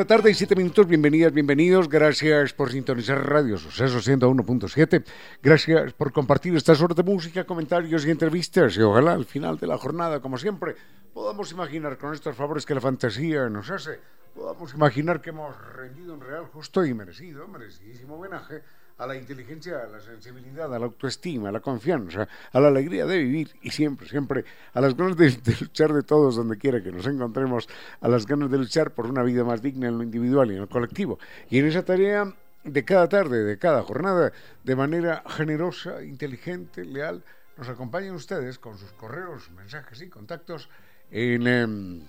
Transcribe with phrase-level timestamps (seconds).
[0.00, 0.86] La tarde y siete minutos.
[0.86, 1.86] Bienvenidas, bienvenidos.
[1.86, 5.04] Gracias por sintonizar Radio Suceso 101.7.
[5.42, 8.74] Gracias por compartir estas horas de música, comentarios y entrevistas.
[8.78, 10.74] Y ojalá al final de la jornada, como siempre,
[11.12, 14.00] podamos imaginar con estos favores que la fantasía nos hace,
[14.34, 18.62] podamos imaginar que hemos rendido un real, justo y merecido, merecidísimo homenaje
[19.00, 23.06] a la inteligencia, a la sensibilidad, a la autoestima, a la confianza, a la alegría
[23.06, 26.92] de vivir y siempre, siempre a las ganas de, luchar de todos donde quiera que
[26.92, 27.66] nos encontremos,
[28.02, 30.60] a las ganas de luchar por una vida más digna en lo individual y en
[30.60, 31.18] lo colectivo.
[31.48, 32.30] Y en esa tarea
[32.62, 37.24] de cada tarde, de cada jornada, de manera generosa, inteligente, leal,
[37.56, 40.68] nos acompañan ustedes con sus correos, mensajes y contactos
[41.10, 42.02] en, em,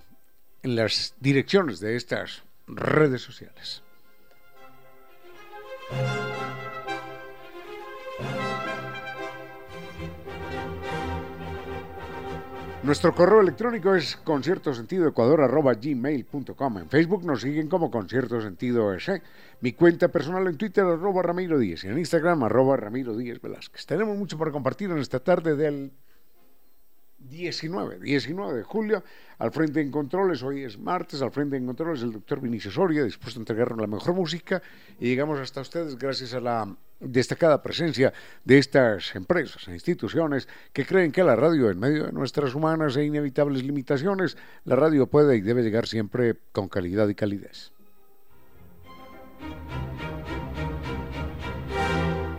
[0.62, 3.82] en las direcciones de estas redes sociales.
[12.84, 16.78] Nuestro correo electrónico es conciertosentidoecuador.gmail.com.
[16.78, 19.22] En Facebook nos siguen como Concierto Sentido S.
[19.60, 21.84] Mi cuenta personal en Twitter, arroba Ramiro Díez.
[21.84, 23.86] Y en Instagram, arroba Ramiro Díez Velázquez.
[23.86, 25.92] Tenemos mucho para compartir en esta tarde del
[27.18, 29.04] 19, 19 de julio,
[29.38, 33.04] al frente en controles, hoy es martes, al frente en controles el doctor Vinicio Soria,
[33.04, 34.60] dispuesto a entregarnos la mejor música
[34.98, 38.12] y llegamos hasta ustedes gracias a la destacada presencia
[38.44, 42.96] de estas empresas e instituciones que creen que la radio, en medio de nuestras humanas
[42.96, 47.72] e inevitables limitaciones, la radio puede y debe llegar siempre con calidad y calidez.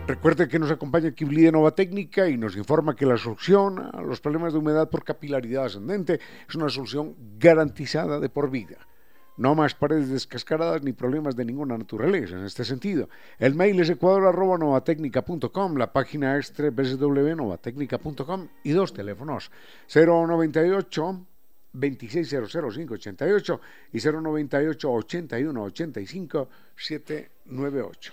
[0.06, 4.02] Recuerde que nos acompaña Kibli de Nova Técnica y nos informa que la solución a
[4.02, 8.76] los problemas de humedad por capilaridad ascendente es una solución garantizada de por vida.
[9.36, 13.08] No más paredes descascaradas ni problemas de ninguna naturaleza en este sentido.
[13.38, 19.50] El mail es ecuador.novatecnica.com, la página es www.novatecnica.com y dos teléfonos
[19.92, 21.26] 098
[21.74, 23.60] 2600588
[23.92, 28.12] y 098 81 85 798.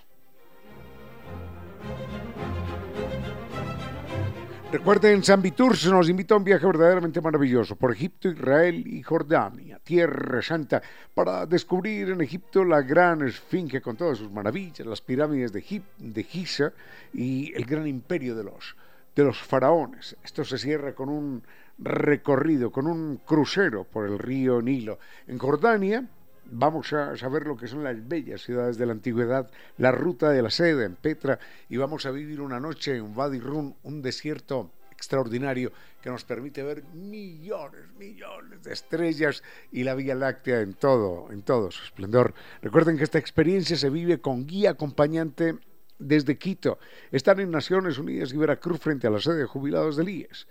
[4.71, 9.70] Recuerden, San Vitur nos invita a un viaje verdaderamente maravilloso por Egipto, Israel y Jordania,
[9.91, 10.81] Tierra Santa,
[11.13, 16.23] para descubrir en Egipto la gran esfinge con todas sus maravillas, las pirámides de, de
[16.23, 16.71] Giza
[17.13, 18.77] y el gran imperio de los,
[19.13, 20.15] de los faraones.
[20.23, 21.43] Esto se cierra con un
[21.77, 24.97] recorrido, con un crucero por el río Nilo.
[25.27, 26.07] En Jordania,
[26.45, 30.41] vamos a saber lo que son las bellas ciudades de la antigüedad, la ruta de
[30.41, 31.37] la seda en Petra
[31.67, 36.61] y vamos a vivir una noche en Wadi Rum, un desierto extraordinario que nos permite
[36.61, 39.41] ver millones, millones de estrellas
[39.71, 42.35] y la Vía Láctea en todo, en todo su esplendor.
[42.61, 45.57] Recuerden que esta experiencia se vive con guía acompañante
[45.97, 46.77] desde Quito.
[47.11, 50.47] Están en Naciones Unidas y Veracruz frente a la sede de jubilados del IES.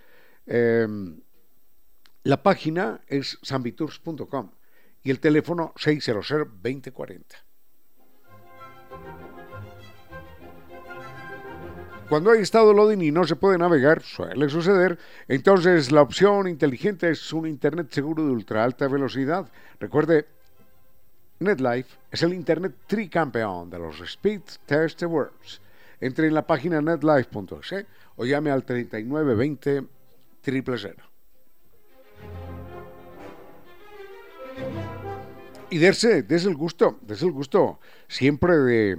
[0.47, 1.21] Em,
[2.25, 4.51] la página es sanviturs.com
[5.05, 7.25] y el teléfono 600-2040.
[12.11, 14.99] Cuando hay estado loading y no se puede navegar, suele suceder,
[15.29, 19.49] entonces la opción inteligente es un Internet seguro de ultra alta velocidad.
[19.79, 20.27] Recuerde,
[21.39, 25.61] NetLife es el Internet tricampeón de los Speed Test Awards.
[26.01, 27.87] Entre en la página netlife.es
[28.17, 29.85] o llame al 3920
[30.43, 30.95] 000.
[35.71, 37.79] y darse, el gusto, des el gusto
[38.09, 38.99] siempre de,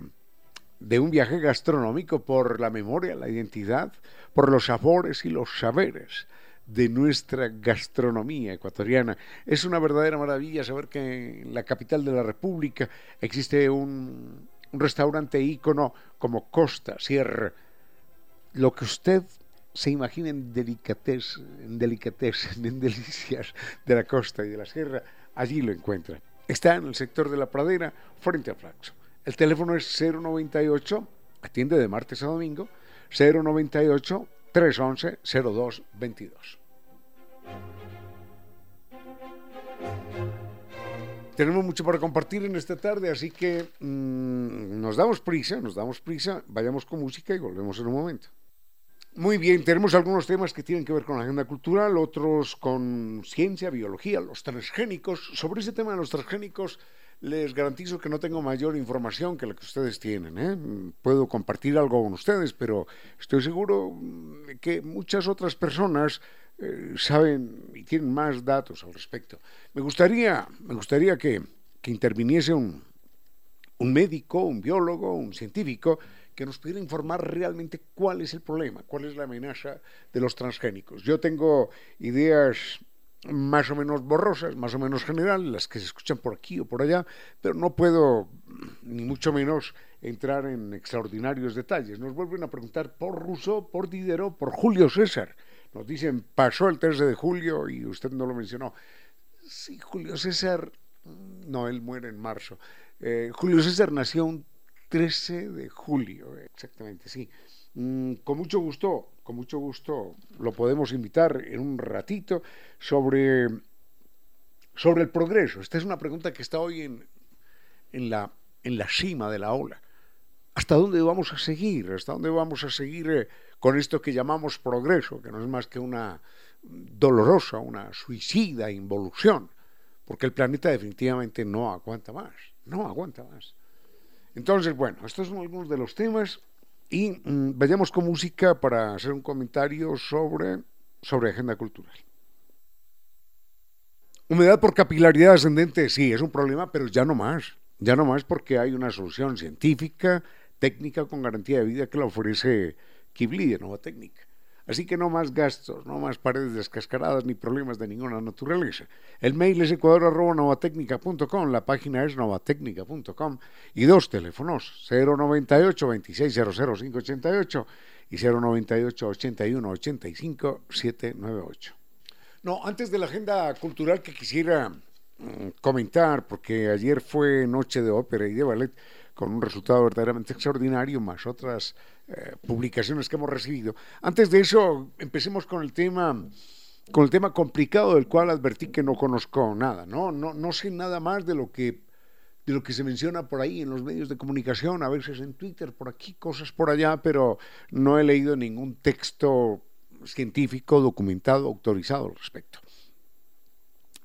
[0.81, 3.94] de un viaje gastronómico por la memoria, la identidad,
[4.33, 6.28] por los sabores y los saberes
[6.66, 9.18] de nuestra gastronomía ecuatoriana.
[9.45, 12.89] Es una verdadera maravilla saber que en la capital de la República
[13.19, 17.51] existe un, restaurante ícono como Costa Sierra.
[18.54, 19.24] Lo que usted
[19.74, 23.54] se delicatez, en delicatez, en delicias
[23.86, 25.04] de la costa y de la sierra,
[25.36, 26.19] allí lo encuentra
[26.51, 28.94] está en el sector de la pradera, frente a Flaxo.
[29.23, 31.07] El teléfono es 098,
[31.44, 32.68] atiende de martes a domingo,
[33.09, 36.57] 098 311 0222.
[41.35, 46.01] Tenemos mucho para compartir en esta tarde, así que mmm, nos damos prisa, nos damos
[46.01, 48.27] prisa, vayamos con música y volvemos en un momento.
[49.15, 53.21] Muy bien, tenemos algunos temas que tienen que ver con la agenda cultural, otros con
[53.25, 55.31] ciencia, biología, los transgénicos.
[55.33, 56.79] Sobre ese tema de los transgénicos,
[57.21, 60.38] les garantizo que no tengo mayor información que la que ustedes tienen.
[60.38, 60.91] ¿eh?
[61.01, 62.88] Puedo compartir algo con ustedes, pero
[63.19, 63.95] estoy seguro
[64.59, 66.19] que muchas otras personas
[66.57, 69.39] eh, saben y tienen más datos al respecto.
[69.73, 71.41] Me gustaría, me gustaría que,
[71.79, 72.83] que interviniese un,
[73.77, 76.00] un médico, un biólogo, un científico
[76.33, 79.79] que nos pudiera informar realmente cuál es el problema, cuál es la amenaza
[80.12, 81.03] de los transgénicos.
[81.03, 81.69] Yo tengo
[82.00, 82.79] ideas
[83.29, 86.65] más o menos borrosas, más o menos generales, las que se escuchan por aquí o
[86.65, 87.06] por allá,
[87.39, 88.27] pero no puedo
[88.83, 92.00] ni mucho menos entrar en extraordinarios detalles.
[92.00, 95.35] Nos vuelven a preguntar por Rousseau, por Diderot, por Julio César.
[95.73, 98.73] Nos dicen, pasó el 13 de julio y usted no lo mencionó.
[99.47, 100.71] Sí, Julio César,
[101.06, 102.57] no, él muere en marzo.
[103.00, 104.45] Eh, Julio César nació un
[104.89, 107.29] 13 de julio, exactamente, sí.
[107.75, 112.41] Mm, con mucho gusto, con mucho gusto lo podemos invitar en un ratito
[112.79, 113.47] sobre,
[114.75, 115.62] sobre el progreso.
[115.62, 117.07] Esta es una pregunta que está hoy en,
[117.91, 118.31] en, la,
[118.63, 119.81] en la cima de la ola.
[120.53, 121.91] ¿Hasta dónde vamos a seguir?
[121.91, 123.27] ¿Hasta dónde vamos a seguir eh,
[123.59, 126.19] con esto que llamamos progreso, que no es más que una
[126.62, 129.50] dolorosa, una suicida involución?
[130.03, 132.33] Porque el planeta definitivamente no aguanta más,
[132.65, 133.56] no aguanta más.
[134.35, 136.41] Entonces, bueno, estos son algunos de los temas
[136.92, 140.60] y mmm, vayamos con música para hacer un comentario sobre,
[141.02, 141.96] sobre agenda cultural.
[144.28, 147.58] Humedad por capilaridad ascendente, sí, es un problema, pero ya no más.
[147.80, 150.24] Ya no más porque hay una solución científica,
[150.60, 152.76] técnica, con garantía de vida que la ofrece
[153.14, 154.22] Kibli de Nova Técnica.
[154.71, 158.85] Así que no más gastos, no más paredes descascaradas ni problemas de ninguna naturaleza.
[159.19, 163.38] El mail es ecuador.novatecnica.com, la página es novatecnica.com
[163.73, 167.68] y dos teléfonos, 098 2600 588
[168.12, 171.73] y 098 81 85 798.
[172.44, 177.91] No, antes de la agenda cultural que quisiera mmm, comentar, porque ayer fue noche de
[177.91, 178.71] ópera y de ballet,
[179.13, 181.75] con un resultado verdaderamente extraordinario, más otras
[182.07, 183.75] eh, publicaciones que hemos recibido.
[184.01, 186.30] Antes de eso, empecemos con el tema
[186.92, 190.12] con el tema complicado del cual advertí que no conozco nada, ¿no?
[190.12, 191.81] No, sé nada más de lo que
[192.45, 195.36] de lo que se menciona por ahí en los medios de comunicación, a veces en
[195.36, 197.38] Twitter, por aquí, cosas por allá, pero
[197.69, 199.62] no he leído ningún texto
[200.06, 202.59] científico documentado, autorizado al respecto.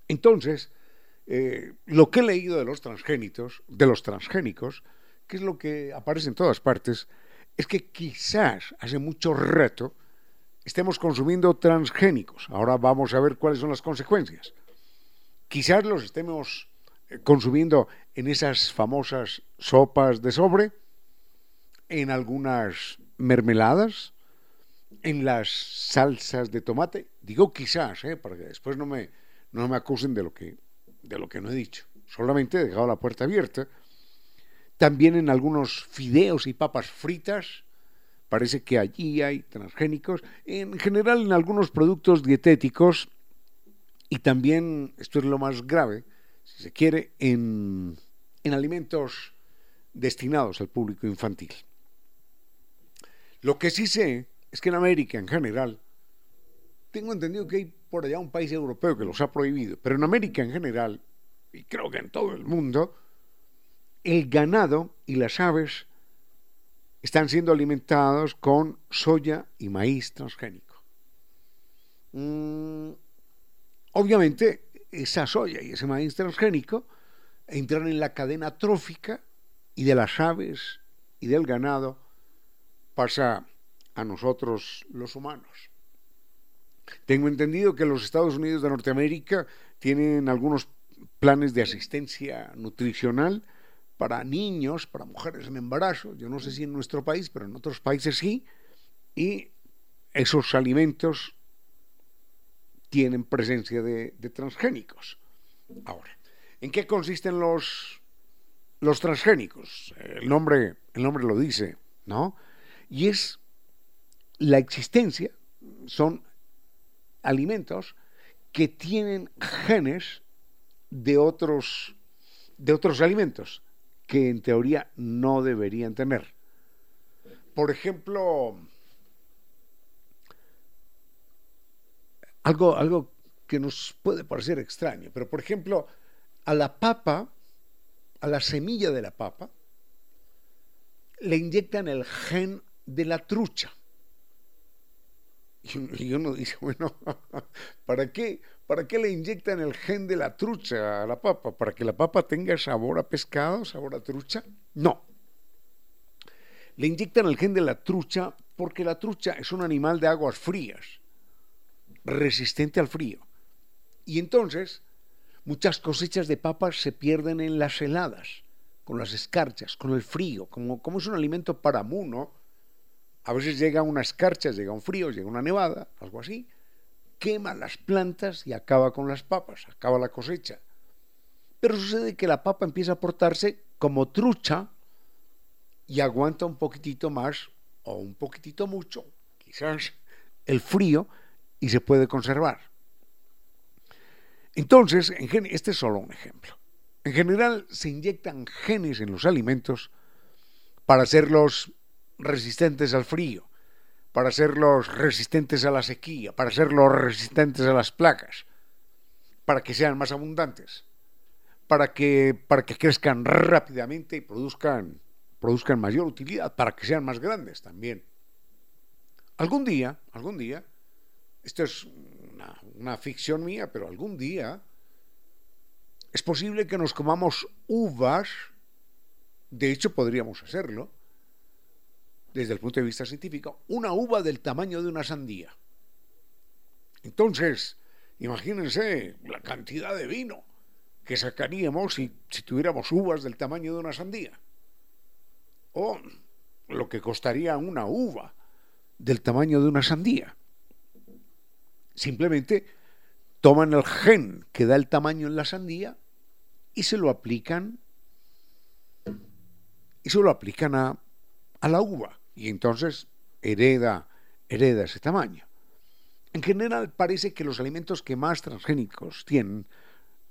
[0.07, 0.71] Entonces,
[1.27, 4.85] eh, lo que he leído de los transgénitos, de los transgénicos,
[5.27, 7.09] que es lo que aparece en todas partes,
[7.57, 9.95] es que quizás hace mucho rato
[10.65, 12.49] estemos consumiendo transgénicos.
[12.51, 14.53] Ahora vamos a ver cuáles son las consecuencias.
[15.49, 16.69] Quizás los estemos
[17.09, 20.73] eh, consumiendo en esas famosas sopas de sobre,
[21.89, 24.13] en algunas mermeladas,
[25.03, 27.07] en las salsas de tomate.
[27.23, 28.17] Digo quizás, ¿eh?
[28.17, 29.11] para que después no me,
[29.53, 30.57] no me acusen de lo, que,
[31.03, 31.87] de lo que no he dicho.
[32.07, 33.69] Solamente he dejado la puerta abierta
[34.79, 37.65] también en algunos fideos y papas fritas.
[38.29, 40.23] Parece que allí hay transgénicos.
[40.45, 43.09] En general en algunos productos dietéticos.
[44.09, 46.05] Y también, esto es lo más grave,
[46.45, 47.99] si se quiere, en,
[48.45, 49.33] en alimentos
[49.93, 51.53] destinados al público infantil.
[53.41, 55.81] Lo que sí sé es que en América en general,
[56.91, 60.05] tengo entendido que hay por allá un país europeo que los ha prohibido, pero en
[60.05, 61.01] América en general,
[61.53, 62.95] y creo que en todo el mundo,
[64.07, 65.87] el ganado y las aves
[67.03, 70.81] están siendo alimentados con soya y maíz transgénico.
[72.13, 72.91] Mm,
[73.93, 76.87] obviamente, esa soya y ese maíz transgénico
[77.49, 79.21] entran en la cadena trófica
[79.75, 80.79] y de las aves
[81.19, 81.99] y del ganado
[82.95, 83.45] pasa
[83.97, 85.71] a nosotros los humanos.
[87.07, 89.49] Tengo entendido que los Estados Unidos de Norteamérica
[89.81, 90.69] tienen algunos
[91.19, 93.43] planes de asistencia nutricional
[93.97, 97.57] para niños, para mujeres en embarazo, yo no sé si en nuestro país, pero en
[97.57, 98.45] otros países sí,
[99.15, 99.51] y
[100.13, 101.35] esos alimentos
[102.91, 105.19] tienen presencia de, transgénicos.
[105.85, 106.17] Ahora,
[106.61, 108.01] ¿en qué consisten los,
[108.81, 109.95] los transgénicos?
[109.99, 112.37] El nombre, el nombre lo dice, ¿no?
[112.89, 113.41] Y es
[114.39, 115.31] la existencia,
[115.87, 116.23] son
[117.23, 117.97] alimentos
[118.53, 120.23] que tienen genes
[120.91, 121.95] de otros
[122.59, 123.63] de otros alimentos
[124.07, 126.35] que en teoría no deberían tener.
[127.55, 128.57] Por ejemplo,
[132.43, 133.11] algo, algo
[133.47, 135.87] que nos puede parecer extraño, pero por ejemplo,
[136.45, 137.29] a la papa,
[138.21, 139.51] a la semilla de la papa,
[141.21, 143.73] le inyectan el gen de la trucha.
[145.99, 146.95] Y uno dice, bueno,
[147.87, 148.41] ¿para qué?
[148.67, 151.57] ¿Para qué le inyectan el gen de la trucha a la papa?
[151.57, 154.43] ¿Para que la papa tenga sabor a pescado, sabor a trucha?
[154.75, 155.05] No.
[156.77, 160.37] Le inyectan el gen de la trucha porque la trucha es un animal de aguas
[160.37, 160.85] frías,
[162.05, 163.27] resistente al frío.
[164.05, 164.83] Y entonces,
[165.45, 168.45] muchas cosechas de papas se pierden en las heladas,
[168.85, 172.33] con las escarchas, con el frío, como, como es un alimento para muno,
[173.27, 176.49] a veces llega una escarcha, llega un frío, llega una nevada, algo así,
[177.19, 180.61] quema las plantas y acaba con las papas, acaba la cosecha.
[181.59, 184.71] Pero sucede que la papa empieza a portarse como trucha
[185.89, 187.49] y aguanta un poquitito más
[187.83, 189.05] o un poquitito mucho,
[189.39, 189.93] quizás
[190.45, 191.09] el frío,
[191.59, 192.61] y se puede conservar.
[194.55, 196.57] Entonces, este es solo un ejemplo.
[197.03, 199.91] En general se inyectan genes en los alimentos
[200.85, 201.73] para hacerlos
[202.19, 203.49] resistentes al frío,
[204.13, 208.47] para hacerlos resistentes a la sequía, para hacerlos resistentes a las placas,
[209.45, 210.85] para que sean más abundantes,
[211.67, 215.01] para que, para que crezcan rápidamente y produzcan,
[215.41, 218.05] produzcan mayor utilidad, para que sean más grandes también.
[219.37, 220.65] Algún día, algún día,
[221.43, 221.87] esto es
[222.77, 224.63] una ficción mía, pero algún día
[226.13, 228.31] es posible que nos comamos uvas,
[229.51, 230.91] de hecho podríamos hacerlo,
[232.37, 235.57] desde el punto de vista científico, una uva del tamaño de una sandía.
[237.03, 237.79] Entonces,
[238.19, 240.45] imagínense la cantidad de vino
[241.05, 242.09] que sacaríamos si,
[242.45, 244.39] tuviéramos uvas del tamaño de una sandía.
[245.73, 245.99] O
[246.69, 248.35] lo que costaría una uva
[248.99, 250.37] del tamaño de una sandía.
[251.95, 252.67] Simplemente
[253.41, 255.97] toman el gen que da el tamaño en la sandía
[256.75, 257.79] y se lo aplican
[260.03, 260.99] y se lo aplican a,
[261.61, 263.09] a la uva y entonces
[263.43, 264.07] hereda,
[264.49, 265.45] hereda ese tamaño.
[266.33, 269.67] En general parece que los alimentos que más transgénicos tienen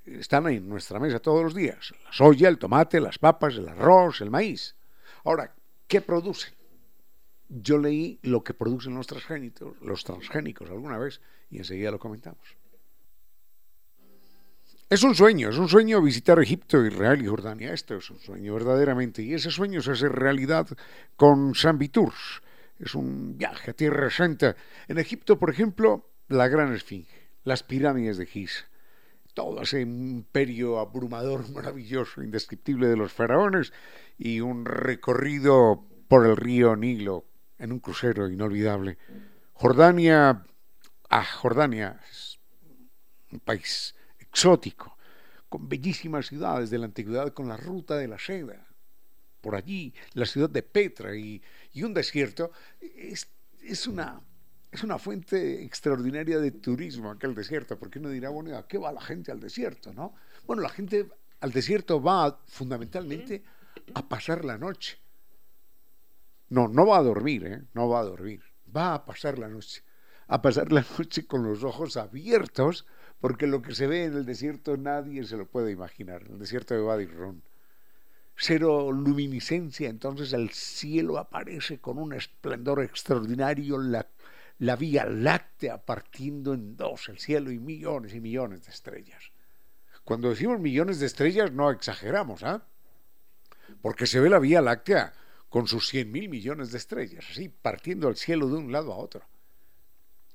[0.05, 1.93] están en nuestra mesa todos los días.
[2.03, 4.75] La soya, el tomate, las papas, el arroz, el maíz.
[5.23, 5.53] Ahora,
[5.87, 6.53] ¿qué producen?
[7.49, 12.55] Yo leí lo que producen los transgénicos, los transgénicos alguna vez y enseguida lo comentamos.
[14.95, 17.73] Es un sueño, es un sueño visitar Egipto, Israel y Jordania.
[17.73, 19.21] Esto es un sueño verdaderamente.
[19.21, 20.69] Y ese sueño se hace realidad
[21.17, 22.41] con San Viturs.
[22.79, 24.55] Es un viaje a Tierra Santa.
[24.87, 28.69] En Egipto, por ejemplo, la Gran Esfinge, las pirámides de Giza.
[29.33, 33.73] Todo ese imperio abrumador, maravilloso, indescriptible de los faraones
[34.17, 37.25] y un recorrido por el río Nilo
[37.57, 38.97] en un crucero inolvidable.
[39.51, 40.45] Jordania,
[41.09, 42.39] ah, Jordania es
[43.33, 43.93] un país
[44.35, 44.97] exótico,
[45.47, 48.67] con bellísimas ciudades de la antigüedad, con la ruta de la seda.
[49.39, 51.41] Por allí, la ciudad de Petra y,
[51.81, 52.51] un desierto,
[52.81, 53.29] es,
[53.63, 54.19] es, una,
[54.69, 58.91] es una fuente extraordinaria de turismo aquel desierto, porque uno dirá, bueno, ¿a qué va
[58.91, 59.93] la gente al desierto?
[59.93, 60.13] ¿no?
[60.45, 61.07] Bueno, la gente
[61.39, 63.41] al desierto va fundamentalmente
[63.93, 64.97] a pasar la noche.
[66.49, 67.63] No, no va a dormir, ¿eh?
[67.73, 68.41] no va a dormir,
[68.75, 69.81] va a pasar la noche,
[70.27, 72.85] a pasar la noche con los ojos abiertos
[73.25, 76.37] porque lo que se ve en el desierto nadie se lo puede imaginar, en el
[76.37, 77.41] desierto de Wadi Ron.
[78.35, 84.07] Cero luminiscencia, entonces el cielo aparece con un esplendor extraordinario, la,
[84.59, 89.31] la Vía Láctea partiendo en dos el cielo y millones y millones de estrellas.
[90.03, 92.63] Cuando decimos millones de estrellas no exageramos, ¿ah?
[93.81, 95.13] Porque se ve la Vía Láctea
[95.49, 98.97] con sus cien mil millones de estrellas, así partiendo el cielo de un lado a
[98.97, 99.25] otro.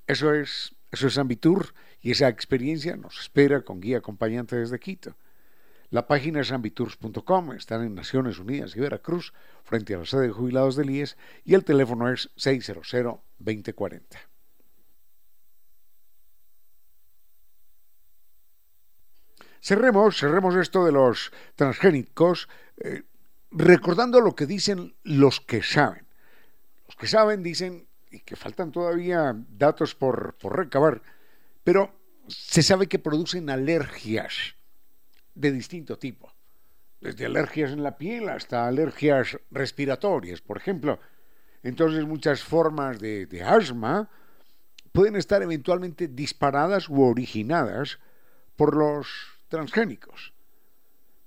[0.08, 5.16] Eso es, eso es Ambitur y esa experiencia nos espera con guía acompañante desde Quito.
[5.90, 9.32] La página es ambitours.com, están en Naciones Unidas y Veracruz,
[9.64, 14.00] frente a la sede de jubilados del IES, y el teléfono es 600-2040.
[19.60, 23.02] Cerremos, cerremos esto de los transgénicos, eh,
[23.50, 26.06] recordando lo que dicen los que saben.
[26.86, 31.02] Los que saben dicen, y que faltan todavía datos por, por recabar,
[31.62, 31.92] pero
[32.28, 34.54] se sabe que producen alergias
[35.34, 36.32] de distinto tipo,
[37.00, 41.00] desde alergias en la piel hasta alergias respiratorias, por ejemplo.
[41.62, 44.10] Entonces muchas formas de, de asma
[44.92, 47.98] pueden estar eventualmente disparadas u originadas
[48.56, 49.06] por los
[49.48, 50.32] transgénicos.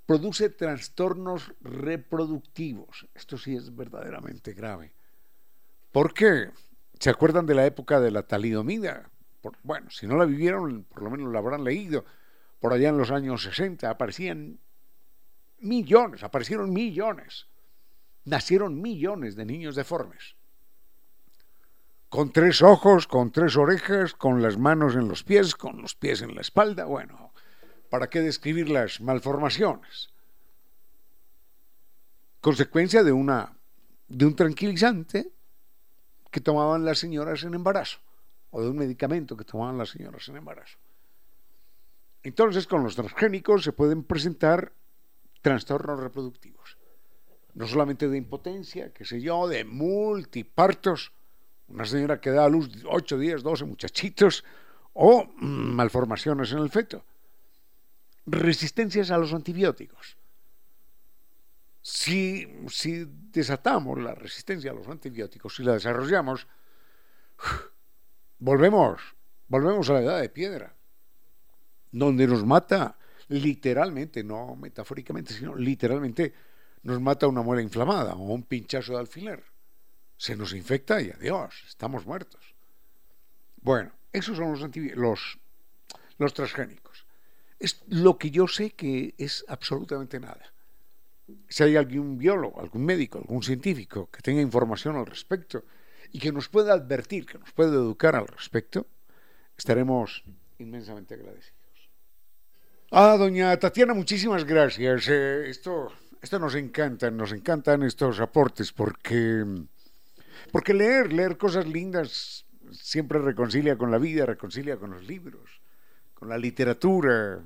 [0.05, 3.07] produce trastornos reproductivos.
[3.15, 4.93] Esto sí es verdaderamente grave.
[5.91, 6.51] ¿Por qué?
[7.03, 9.09] ¿Se acuerdan de la época de la talidomida?
[9.63, 12.05] bueno, si no la vivieron, por lo menos la habrán leído.
[12.61, 14.57] Por allá en los años 60 aparecían
[15.59, 17.47] millones, aparecieron millones.
[18.23, 20.37] Nacieron millones de niños deformes.
[22.07, 26.21] Con tres ojos, con tres orejas, con las manos en los pies, con los pies
[26.21, 26.85] en la espalda.
[26.85, 27.33] Bueno,
[27.89, 30.13] ¿para qué describir las malformaciones?
[32.39, 33.57] Consecuencia de una
[34.07, 35.32] de un tranquilizante
[36.33, 37.99] que tomaban las señoras en embarazo
[38.49, 40.79] o de un medicamento que tomaban las señoras en embarazo.
[42.23, 44.73] Entonces, con los transgénicos se pueden presentar
[45.43, 46.77] trastornos reproductivos,
[47.53, 51.11] no solamente de impotencia, qué sé yo, de multipartos,
[51.67, 54.43] una señora que da a luz 8, 10, 12 muchachitos,
[54.93, 57.03] o mm, malformaciones en el feto,
[58.25, 60.17] resistencias a los antibióticos.
[61.85, 66.47] Si, si desatamos la resistencia a los antibióticos, si la desarrollamos,
[68.39, 69.01] volvemos,
[69.49, 70.73] volvemos a la edad de piedra,
[71.91, 72.97] donde nos mata
[73.27, 76.33] literalmente, no metafóricamente, sino literalmente,
[76.83, 79.43] nos mata una muela inflamada o un pinchazo de alfiler.
[80.15, 82.55] Se nos infecta y adiós, estamos muertos.
[83.57, 85.39] Bueno, esos son los, los,
[86.17, 87.05] los transgénicos.
[87.59, 90.52] Es lo que yo sé que es absolutamente nada.
[91.47, 95.63] Si hay algún biólogo, algún médico, algún científico que tenga información al respecto
[96.11, 98.87] y que nos pueda advertir, que nos pueda educar al respecto,
[99.57, 100.23] estaremos
[100.59, 101.89] inmensamente agradecidos.
[102.91, 105.09] Ah, doña Tatiana, muchísimas gracias.
[105.09, 109.43] Eh, esto, esto nos encanta, nos encantan estos aportes porque,
[110.51, 115.61] porque leer, leer cosas lindas siempre reconcilia con la vida, reconcilia con los libros,
[116.13, 117.41] con la literatura,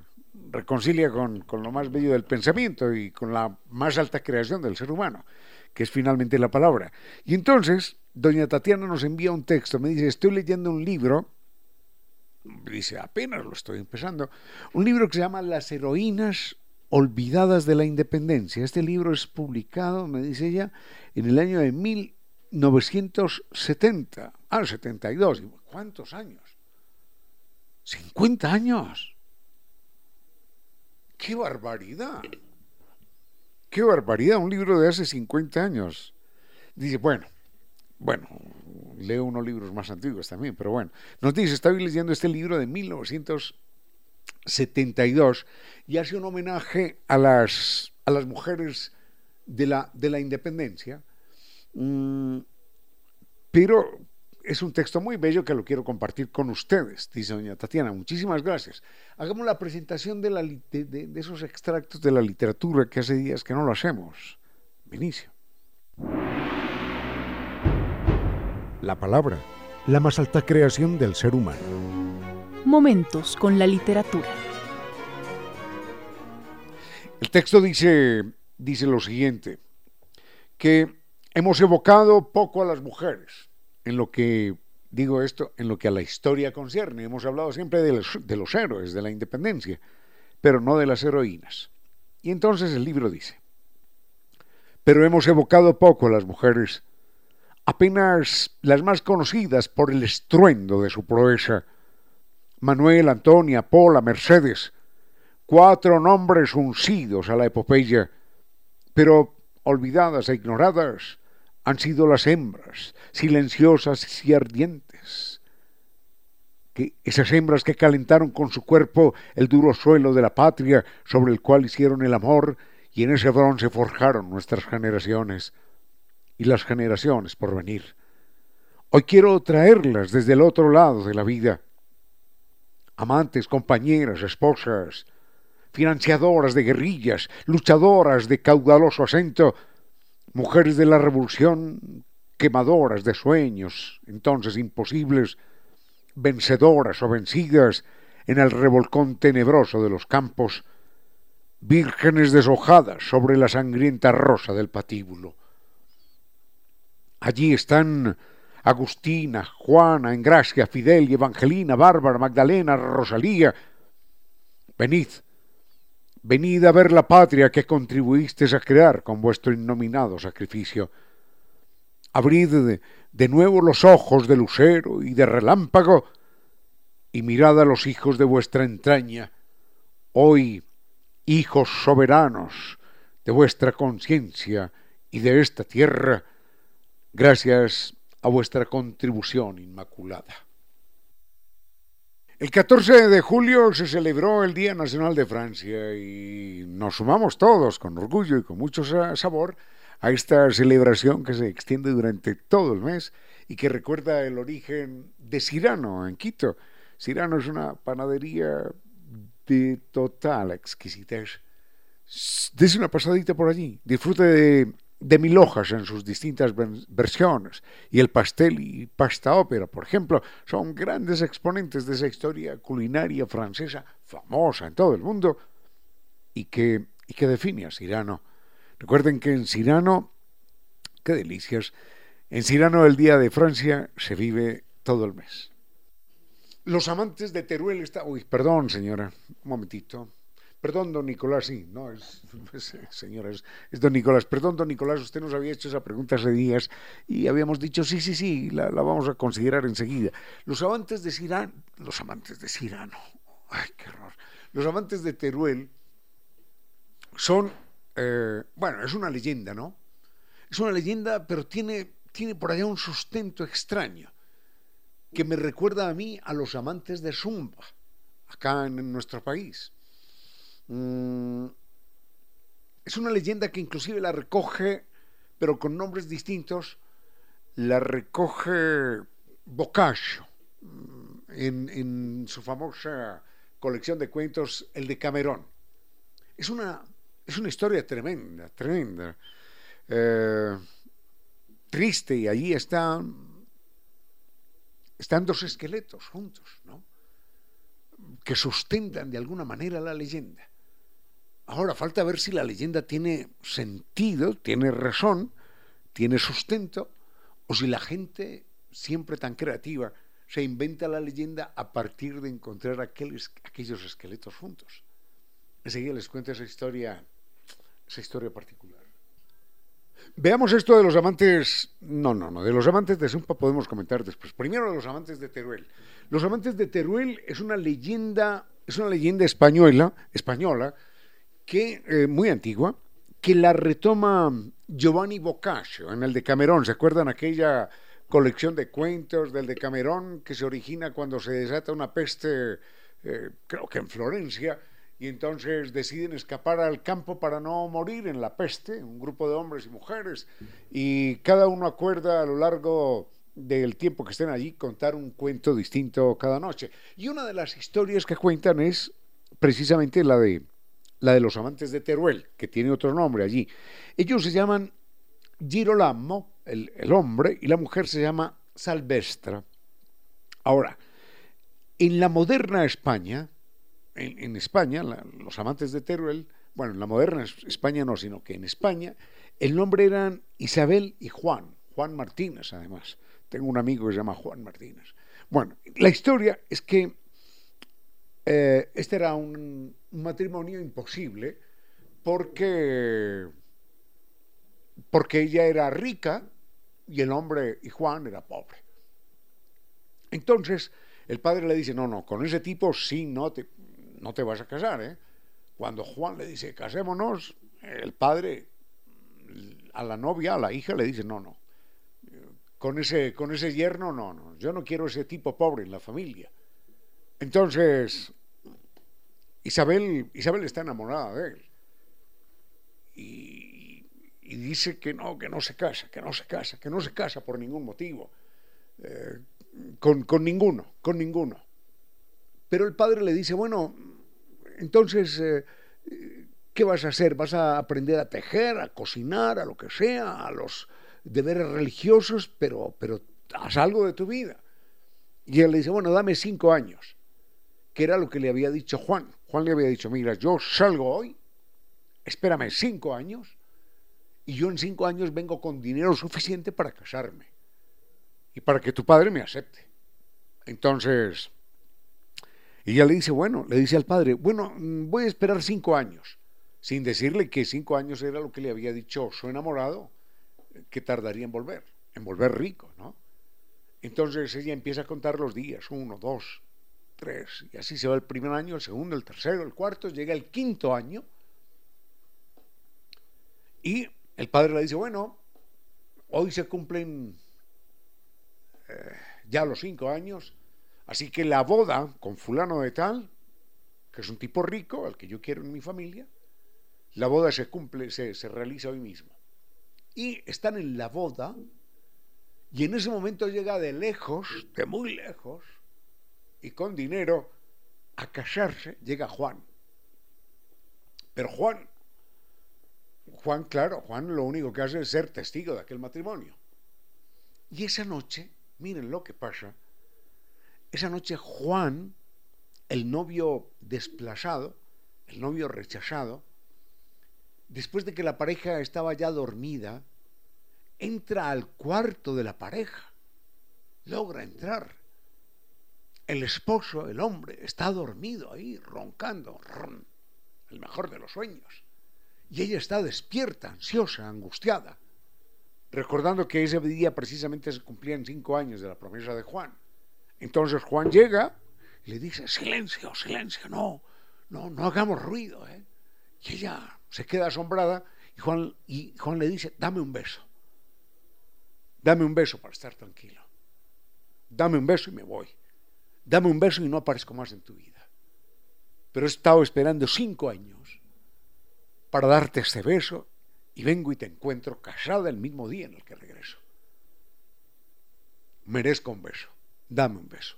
[0.52, 4.76] reconcilia con, con lo más bello del pensamiento y con la más alta creación del
[4.76, 5.26] ser humano,
[5.74, 6.92] que es finalmente la palabra.
[7.26, 11.32] Y entonces, doña Tatiana nos envía un texto, me dice, estoy leyendo un libro
[12.66, 14.30] dice, apenas lo estoy empezando,
[14.74, 16.58] un libro que se llama Las heroínas
[16.90, 18.64] olvidadas de la independencia.
[18.64, 20.72] Este libro es publicado, me dice ella,
[21.16, 24.34] en el año de 1970.
[24.50, 25.44] Ah, 72.
[25.66, 26.58] ¿Cuántos años?
[27.84, 29.17] 50 años.
[31.18, 32.22] ¡Qué barbaridad!
[33.70, 34.38] ¡Qué barbaridad!
[34.38, 36.14] Un libro de hace 50 años.
[36.76, 37.28] Dice, bueno,
[38.00, 38.28] bueno,
[38.98, 42.68] leo unos libros más antiguos también, pero bueno, nos dice, estaba leyendo este libro de
[42.68, 45.48] 1972
[45.88, 48.94] y hace un homenaje a las, a las mujeres
[49.46, 51.02] de la, de la independencia,
[51.74, 52.40] mm,
[53.52, 54.00] pero
[54.48, 57.92] es un texto muy bello que lo quiero compartir con ustedes, dice doña Tatiana.
[57.92, 58.82] Muchísimas gracias.
[59.18, 63.54] Hagamos la presentación de, la, de, esos extractos de la literatura que hace días que
[63.54, 64.40] no lo hacemos.
[64.86, 65.30] Vinicio.
[68.82, 69.38] La palabra,
[69.86, 71.60] la más alta creación del ser humano.
[72.64, 74.30] Momentos con la literatura.
[77.20, 78.24] El texto dice,
[78.58, 79.60] dice lo siguiente,
[80.58, 81.02] que
[81.34, 83.47] hemos evocado poco a las mujeres
[83.88, 84.56] en lo que,
[84.92, 87.04] digo esto, en lo que a la historia concierne.
[87.04, 89.80] Hemos hablado siempre de los, de los héroes, de la independencia,
[90.42, 91.72] pero no de las heroínas.
[92.22, 93.40] Y entonces el libro dice,
[94.84, 96.84] pero hemos evocado poco a las mujeres
[97.66, 101.64] apenas las más conocidas por el estruendo de su proeza.
[102.60, 104.74] Manuel, Antonia, Paula, Mercedes,
[105.46, 108.12] cuatro nombres uncidos a la epopeya,
[108.94, 111.20] pero olvidadas e ignoradas
[111.68, 115.42] han sido las hembras, silenciosas y ardientes.
[117.04, 121.42] Esas hembras que calentaron con su cuerpo el duro suelo de la patria sobre el
[121.42, 122.56] cual hicieron el amor
[122.94, 125.52] y en ese bronce forjaron nuestras generaciones
[126.38, 127.98] y las generaciones por venir.
[128.90, 131.60] Hoy quiero traerlas desde el otro lado de la vida.
[132.96, 135.06] Amantes, compañeras, esposas,
[135.74, 139.54] financiadoras de guerrillas, luchadoras de caudaloso acento,
[140.34, 142.06] mujeres de la revolución,
[142.38, 145.38] quemadoras de sueños, entonces imposibles,
[146.16, 147.84] vencedoras o vencidas
[148.26, 150.64] en el revolcón tenebroso de los campos,
[151.60, 155.36] vírgenes deshojadas sobre la sangrienta rosa del patíbulo.
[157.20, 158.18] Allí están
[158.64, 163.54] Agustina, Juana, Engracia, Fidel y Evangelina, Bárbara, Magdalena, Rosalía.
[164.78, 165.08] Venid,
[166.28, 170.92] venid a ver la patria que contribuisteis a crear con vuestro innominado sacrificio.
[172.12, 172.80] Abrid
[173.12, 176.04] de, nuevo los ojos de lucero y de relámpago
[177.14, 179.32] y mirad a los hijos de vuestra entraña.
[180.12, 180.64] Hoy,
[181.26, 182.78] hijos soberanos
[183.24, 184.74] de vuestra conciencia
[185.10, 186.26] y de esta tierra,
[187.14, 190.47] gracias a vuestra contribución inmaculada.
[192.40, 197.80] El 14 de julio se celebró el Día Nacional de Francia y nos sumamos todos
[197.80, 198.84] con orgullo y con mucho
[199.16, 199.58] sabor
[200.02, 203.12] a esta celebración que se extiende durante todo el mes
[203.48, 206.58] y que recuerda el origen de Cirano en Quito.
[207.00, 208.70] Cirano es una panadería
[209.48, 211.42] de total exquisitez.
[212.54, 216.54] Dese una pasadita por allí, disfrute de, de mil hojas en sus distintas
[216.88, 217.64] versiones.
[217.90, 223.26] Y el pastel y pasta ópera, por ejemplo, son grandes exponentes de esa historia culinaria
[223.28, 225.38] francesa famosa en todo el mundo
[226.34, 228.22] y que, y que define a Cirano.
[228.80, 230.12] Recuerden que en Cirano,
[231.04, 231.74] qué delicias,
[232.30, 235.52] en Cirano el Día de Francia se vive todo el mes.
[236.66, 238.04] Los amantes de Teruel está...
[238.04, 240.10] Uy, perdón, señora, un momentito.
[240.60, 242.24] Perdón, don Nicolás, sí, no, es,
[242.90, 243.44] señora, es,
[243.80, 244.26] don Nicolás.
[244.26, 246.70] Perdón, don Nicolás, usted nos había hecho esa pregunta hace días
[247.08, 250.12] y habíamos dicho, sí, sí, sí, la, vamos a considerar enseguida.
[250.46, 252.98] Los amantes de Cirano, los amantes de Cirano,
[253.50, 254.14] ay, qué horror.
[254.54, 255.70] Los amantes de Teruel
[257.16, 257.52] son,
[257.96, 259.76] eh, bueno, es una leyenda, ¿no?
[260.50, 264.12] Es una leyenda, pero tiene, tiene por allá un sustento extraño
[265.14, 267.64] que me recuerda a mí a los amantes de Zumba,
[268.28, 269.72] acá en, nuestro país.
[270.68, 271.48] Mm,
[272.86, 274.86] es una leyenda que inclusive la recoge,
[275.40, 276.78] pero con nombres distintos,
[277.56, 279.02] la recoge
[279.46, 280.28] Boccaccio
[280.62, 283.24] mm, en, su famosa
[283.60, 285.46] colección de cuentos, El de Camerón.
[286.36, 286.82] Es una,
[287.26, 289.18] es una historia tremenda, tremenda,
[289.88, 290.58] eh,
[291.70, 293.02] triste, y allí está
[294.98, 296.84] están dos esqueletos juntos, ¿no?
[298.24, 300.50] Que sustentan de alguna manera la leyenda.
[301.48, 305.32] Ahora falta ver si la leyenda tiene sentido, tiene razón,
[305.94, 306.92] tiene sustento,
[307.48, 309.94] o si la gente, siempre tan creativa,
[310.28, 313.32] se inventa la leyenda a partir de encontrar aquellos,
[313.86, 314.84] esqueletos juntos.
[315.64, 317.02] Enseguida les cuento esa historia,
[317.88, 318.82] esa historia particular.
[320.18, 321.76] Veamos esto de los amantes.
[321.80, 322.44] No, no, no.
[322.44, 324.34] De los amantes de Sumpa podemos comentar después.
[324.34, 325.66] Primero de los amantes de Teruel.
[326.10, 330.74] Los amantes de Teruel es una leyenda, es una leyenda española, española,
[331.48, 332.76] que eh, muy antigua,
[333.22, 334.32] que la retoma
[334.68, 336.66] Giovanni Boccaccio en el de Camerón.
[336.66, 337.70] ¿Se acuerdan aquella
[338.10, 342.60] colección de cuentos del de Camerón que se origina cuando se desata una peste,
[343.04, 344.60] eh, creo que en Florencia?
[345.00, 349.36] y entonces deciden escapar al campo para no morir en la peste, un grupo de
[349.36, 350.28] hombres y mujeres,
[350.72, 355.54] y cada uno acuerda a lo largo del tiempo que estén allí contar un cuento
[355.54, 356.72] distinto cada noche.
[356.96, 358.92] Y una de las historias que cuentan es
[359.40, 360.42] precisamente la de
[361.00, 363.48] la de los amantes de Teruel, que tiene otro nombre allí.
[363.96, 364.72] Ellos se llaman
[365.40, 369.44] Girolamo, el, el hombre, y la mujer se llama Salvestra.
[370.44, 370.78] Ahora,
[371.80, 373.30] en la moderna España,
[373.98, 378.44] en, España, los amantes de Teruel, bueno, en la moderna España no, sino que en
[378.44, 378.96] España,
[379.40, 382.98] el nombre eran Isabel y Juan, Juan Martínez además.
[383.30, 384.96] Tengo un amigo que se llama Juan Martínez.
[385.30, 386.96] Bueno, la historia es que
[388.30, 391.38] eh, este era un, matrimonio imposible
[392.04, 393.26] porque,
[394.90, 396.24] porque ella era rica
[396.88, 398.58] y el hombre y Juan era pobre.
[400.12, 400.74] Entonces,
[401.08, 403.48] el padre le dice, no, no, con ese tipo sí, no te,
[404.02, 404.98] no te vas a casar, ¿eh?
[405.56, 408.50] Cuando Juan le dice, casémonos, el padre
[409.72, 411.38] a la novia, a la hija, le dice, no, no,
[412.58, 415.80] con ese, con ese yerno, no, no, yo no quiero ese tipo pobre en la
[415.80, 416.30] familia.
[417.20, 418.14] Entonces,
[419.48, 421.46] Isabel, Isabel está enamorada de él.
[422.96, 423.86] Y,
[424.22, 427.22] dice que no, que no se casa, que no se casa, que no se casa
[427.22, 428.12] por ningún motivo.
[428.84, 429.20] Eh,
[429.80, 431.42] con, con ninguno, con ninguno.
[432.50, 433.74] Pero el padre le dice, bueno,
[434.58, 435.46] entonces, eh,
[436.54, 437.16] ¿qué vas a hacer?
[437.16, 440.68] ¿Vas a aprender a tejer, a cocinar, a lo que sea, a los
[441.06, 443.02] deberes religiosos, pero, pero
[443.34, 444.42] haz algo de tu vida?
[445.26, 446.98] Y él le dice, bueno, dame cinco años,
[447.74, 449.17] que era lo que le había dicho Juan.
[449.28, 451.16] Juan le había dicho, mira, yo salgo hoy,
[452.04, 453.38] espérame cinco años,
[454.26, 457.28] y yo en cinco años vengo con dinero suficiente para casarme
[458.34, 459.66] y para que tu padre me acepte.
[460.46, 461.30] Entonces,
[462.66, 466.20] ella le dice, bueno, le dice al padre, bueno, mm, voy a esperar cinco años,
[466.60, 469.90] sin decirle que cinco años era lo que le había dicho su enamorado,
[470.70, 471.64] que tardaría en volver,
[471.94, 472.96] en volver rico, ¿no?
[473.82, 476.42] Entonces ella empieza a contar los días, uno, dos,
[476.98, 480.14] tres, y así se va el primer año, el segundo, el tercero, el cuarto, llega
[480.14, 481.06] el quinto año,
[483.68, 485.18] Y el padre le dice, bueno,
[486.08, 487.20] hoy se cumplen
[488.70, 488.98] eh,
[489.30, 490.34] ya los cinco años,
[490.86, 493.10] así que la boda con fulano de tal,
[493.92, 496.08] que es un tipo rico, al que yo quiero en mi familia,
[496.94, 499.12] la boda se cumple, se, se realiza hoy mismo.
[499.94, 501.36] Y están en la boda,
[502.54, 505.44] y en ese momento llega de lejos, de muy lejos,
[506.42, 507.32] y con dinero,
[507.96, 509.44] a casarse, llega Juan.
[511.14, 511.68] Pero Juan,
[513.24, 516.36] Juan, claro, Juan lo único que hace es ser testigo de aquel matrimonio.
[517.50, 519.54] Y esa noche, miren lo que pasa,
[520.72, 521.96] esa noche Juan,
[522.70, 524.56] el novio desplazado,
[525.08, 526.24] el novio rechazado,
[527.48, 529.82] después de que la pareja estaba ya dormida,
[530.78, 532.94] entra al cuarto de la pareja,
[533.86, 534.77] logra entrar.
[536.08, 539.42] El esposo, el hombre, está dormido ahí, roncando,
[540.50, 541.64] el mejor de los sueños.
[542.30, 544.78] Y ella está despierta, ansiosa, angustiada,
[545.70, 549.54] recordando que ese día precisamente se cumplían cinco años de la promesa de Juan.
[550.20, 551.36] Entonces Juan llega
[551.84, 553.82] y le dice, silencio, silencio, no,
[554.30, 555.46] no, no hagamos ruido.
[555.48, 555.66] ¿eh?
[556.22, 557.84] Y ella se queda asombrada
[558.16, 560.26] y Juan, y Juan le dice, dame un beso.
[561.82, 563.22] Dame un beso para estar tranquilo.
[564.30, 565.28] Dame un beso y me voy.
[566.08, 567.86] Dame un beso y no aparezco más en tu vida.
[568.94, 570.80] Pero he estado esperando cinco años
[571.90, 573.10] para darte este beso
[573.54, 576.38] y vengo y te encuentro casada el mismo día en el que regreso.
[578.46, 579.28] Merezco un beso.
[579.68, 580.38] Dame un beso.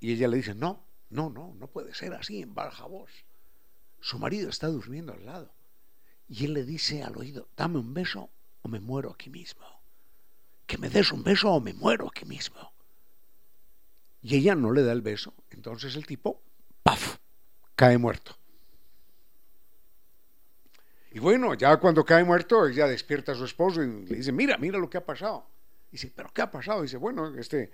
[0.00, 3.10] Y ella le dice, no, no, no, no puede ser así en baja voz.
[4.00, 5.52] Su marido está durmiendo al lado.
[6.26, 8.30] Y él le dice al oído, dame un beso
[8.62, 9.66] o me muero aquí mismo.
[10.66, 12.72] Que me des un beso o me muero aquí mismo.
[14.22, 15.34] Y ella no le da el beso.
[15.50, 16.42] Entonces el tipo,
[16.82, 17.18] ¡paf!,
[17.74, 18.36] cae muerto.
[21.10, 24.58] Y bueno, ya cuando cae muerto, ella despierta a su esposo y le dice, mira,
[24.58, 25.46] mira lo que ha pasado.
[25.88, 26.80] Y dice, ¿pero qué ha pasado?
[26.80, 27.70] Y dice, bueno, este,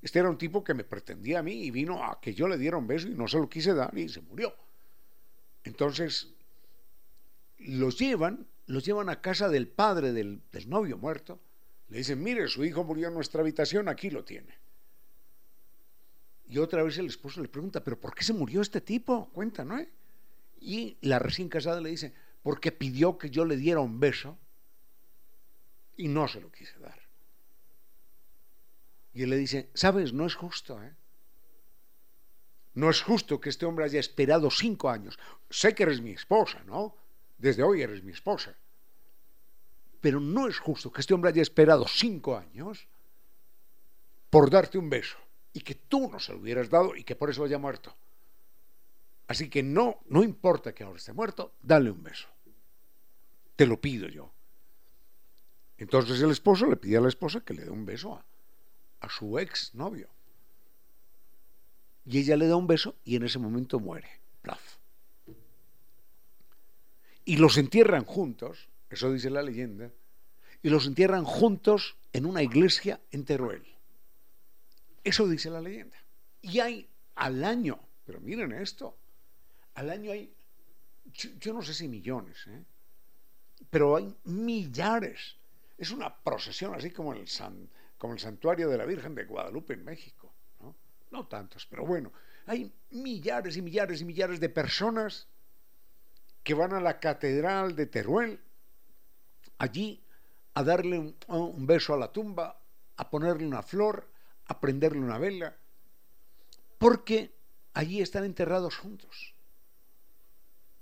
[0.00, 2.56] este era un tipo que me pretendía a mí y vino a que yo le
[2.56, 4.54] diera un beso y no se lo quise dar y se murió.
[5.64, 6.28] Entonces,
[7.58, 11.40] los llevan, los llevan a casa del padre del, novio muerto.
[11.88, 14.58] Le dicen, mire, su hijo murió en nuestra habitación, aquí lo tiene.
[16.48, 19.28] Y otra vez el esposo le pregunta, ¿pero por qué se murió este tipo?
[19.32, 19.84] Cuenta, ¿no?
[20.60, 24.38] Y la recién casada le dice, porque pidió que yo le diera un beso
[25.96, 26.98] y no se lo quise dar.
[29.12, 30.94] Y él le dice, sabes, no es justo, ¿eh?
[32.74, 35.18] No es justo que este hombre haya esperado cinco años.
[35.50, 36.94] Sé que eres mi esposa, ¿no?
[37.36, 38.56] Desde hoy eres mi esposa.
[40.00, 42.86] Pero no es justo que este hombre haya esperado cinco años
[44.30, 45.18] por darte un beso
[45.58, 47.92] y que tú no se lo hubieras dado y que por eso haya muerto.
[49.26, 52.28] Así que no, no importa que ahora esté muerto, dale un beso.
[53.56, 54.30] Te lo pido yo.
[55.76, 58.24] Entonces el esposo le pide a la esposa que le dé un beso a,
[59.00, 60.08] a su ex novio.
[62.06, 64.08] Y ella le da un beso y en ese momento muere.
[64.42, 64.76] Plaf.
[67.24, 69.90] Y los entierran juntos, eso dice la leyenda,
[70.62, 73.77] y los entierran juntos en una iglesia en Teruel.
[75.08, 75.96] Eso dice la leyenda.
[76.42, 78.98] Y hay al año, pero miren esto,
[79.72, 80.30] al año hay,
[81.14, 82.62] yo, no sé si millones, ¿eh?
[83.70, 85.36] pero hay millares.
[85.78, 87.24] Es una procesión así como el,
[87.96, 90.30] como el santuario de la Virgen de Guadalupe en México.
[90.60, 90.76] ¿no?
[91.10, 92.12] no tantos, pero bueno,
[92.44, 95.26] hay millares y millares y millares de personas
[96.42, 98.42] que van a la catedral de Teruel,
[99.56, 100.04] allí
[100.52, 102.60] a darle un beso a la tumba,
[102.98, 104.17] a ponerle una flor,
[104.48, 105.56] a prenderle una vela,
[106.78, 107.32] porque
[107.74, 109.34] allí están enterrados juntos.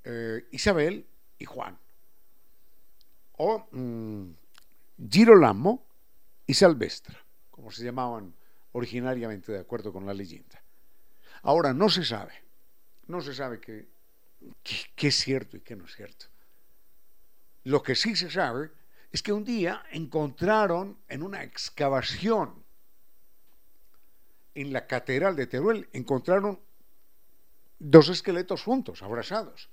[0.04, 1.06] Eh, Isabel
[1.38, 1.78] y Juan
[3.38, 4.30] o mm,
[5.10, 5.84] Girolamo
[6.46, 8.34] y Salvestra, como se llamaban
[8.72, 10.62] originariamente de acuerdo con la leyenda.
[11.42, 12.32] Ahora no se sabe,
[13.06, 13.86] no se sabe qué,
[14.96, 16.26] es cierto y qué no es cierto.
[17.64, 18.70] Lo que sí se sabe
[19.10, 22.64] es que un día encontraron en una excavación
[24.56, 26.58] en la catedral de Teruel, encontraron
[27.78, 29.68] dos esqueletos juntos, abrazados,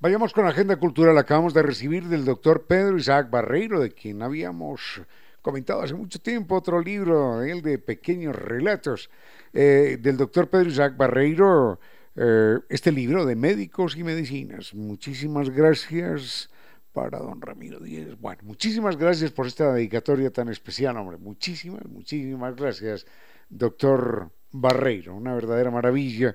[0.00, 1.16] Vayamos con la agenda cultural.
[1.16, 5.00] Acabamos de recibir del doctor Pedro Isaac Barreiro, de quien habíamos
[5.42, 9.10] comentado hace mucho tiempo otro libro, el de pequeños relatos,
[9.52, 11.78] eh, del doctor Pedro Isaac Barreiro,
[12.16, 14.74] eh, este libro de médicos y medicinas.
[14.74, 16.50] Muchísimas gracias
[16.92, 18.18] para don Ramiro Díez.
[18.20, 21.16] Bueno, muchísimas gracias por esta dedicatoria tan especial, hombre.
[21.16, 23.06] Muchísimas, muchísimas gracias,
[23.48, 25.14] doctor Barreiro.
[25.14, 26.34] Una verdadera maravilla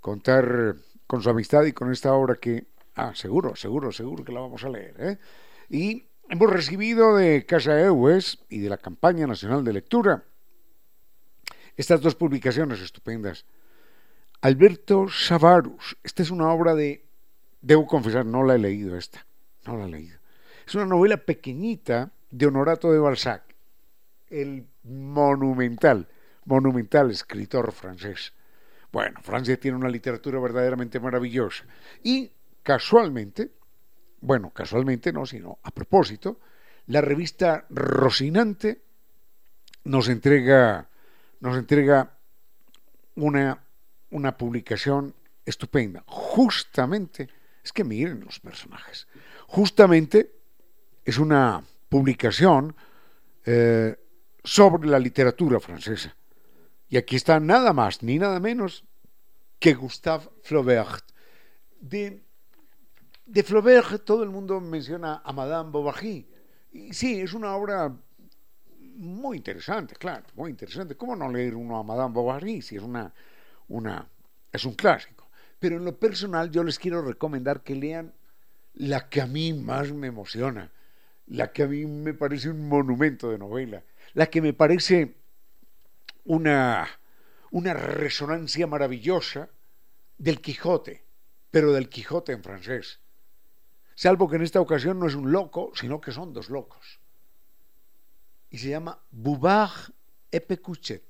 [0.00, 0.76] contar
[1.06, 4.64] con su amistad y con esta obra que, ah, seguro, seguro, seguro que la vamos
[4.64, 4.94] a leer.
[4.98, 5.18] ¿eh?
[5.68, 10.24] Y hemos recibido de Casa Eues y de la Campaña Nacional de Lectura
[11.78, 13.46] estas dos publicaciones estupendas.
[14.40, 17.04] Alberto Savarus, esta es una obra de,
[17.60, 19.26] debo confesar, no la he leído esta
[19.68, 20.18] no la he leído.
[20.66, 23.42] Es una novela pequeñita de Honorato de Balzac,
[24.28, 26.08] el monumental,
[26.44, 28.32] monumental escritor francés.
[28.90, 31.64] Bueno, Francia tiene una literatura verdaderamente maravillosa.
[32.02, 32.30] Y
[32.62, 33.50] casualmente,
[34.20, 36.40] bueno, casualmente no, sino a propósito,
[36.86, 38.82] la revista Rocinante
[39.84, 40.88] nos entrega,
[41.40, 42.14] nos entrega
[43.16, 43.62] una,
[44.10, 47.28] una publicación estupenda, justamente,
[47.62, 49.06] es que miren los personajes,
[49.48, 50.30] Justamente
[51.06, 52.76] es una publicación
[53.46, 53.96] eh,
[54.44, 56.14] sobre la literatura francesa.
[56.90, 58.84] Y aquí está nada más ni nada menos
[59.58, 61.02] que Gustave Flaubert.
[61.80, 62.22] De,
[63.24, 66.28] de Flaubert todo el mundo menciona a Madame Bovary.
[66.72, 67.90] Y sí, es una obra
[68.96, 70.94] muy interesante, claro, muy interesante.
[70.94, 73.14] ¿Cómo no leer uno a Madame Bovary si es una,
[73.68, 74.08] una
[74.52, 75.28] es un clásico?
[75.58, 78.12] Pero en lo personal yo les quiero recomendar que lean
[78.74, 80.70] la que a mí más me emociona,
[81.26, 83.82] la que a mí me parece un monumento de novela,
[84.14, 85.16] la que me parece
[86.24, 86.88] una,
[87.50, 89.48] una resonancia maravillosa
[90.16, 91.04] del Quijote,
[91.50, 93.00] pero del Quijote en francés.
[93.94, 97.00] Salvo que en esta ocasión no es un loco, sino que son dos locos.
[98.50, 99.90] Y se llama Bouvard
[100.30, 101.02] et Pécuchet,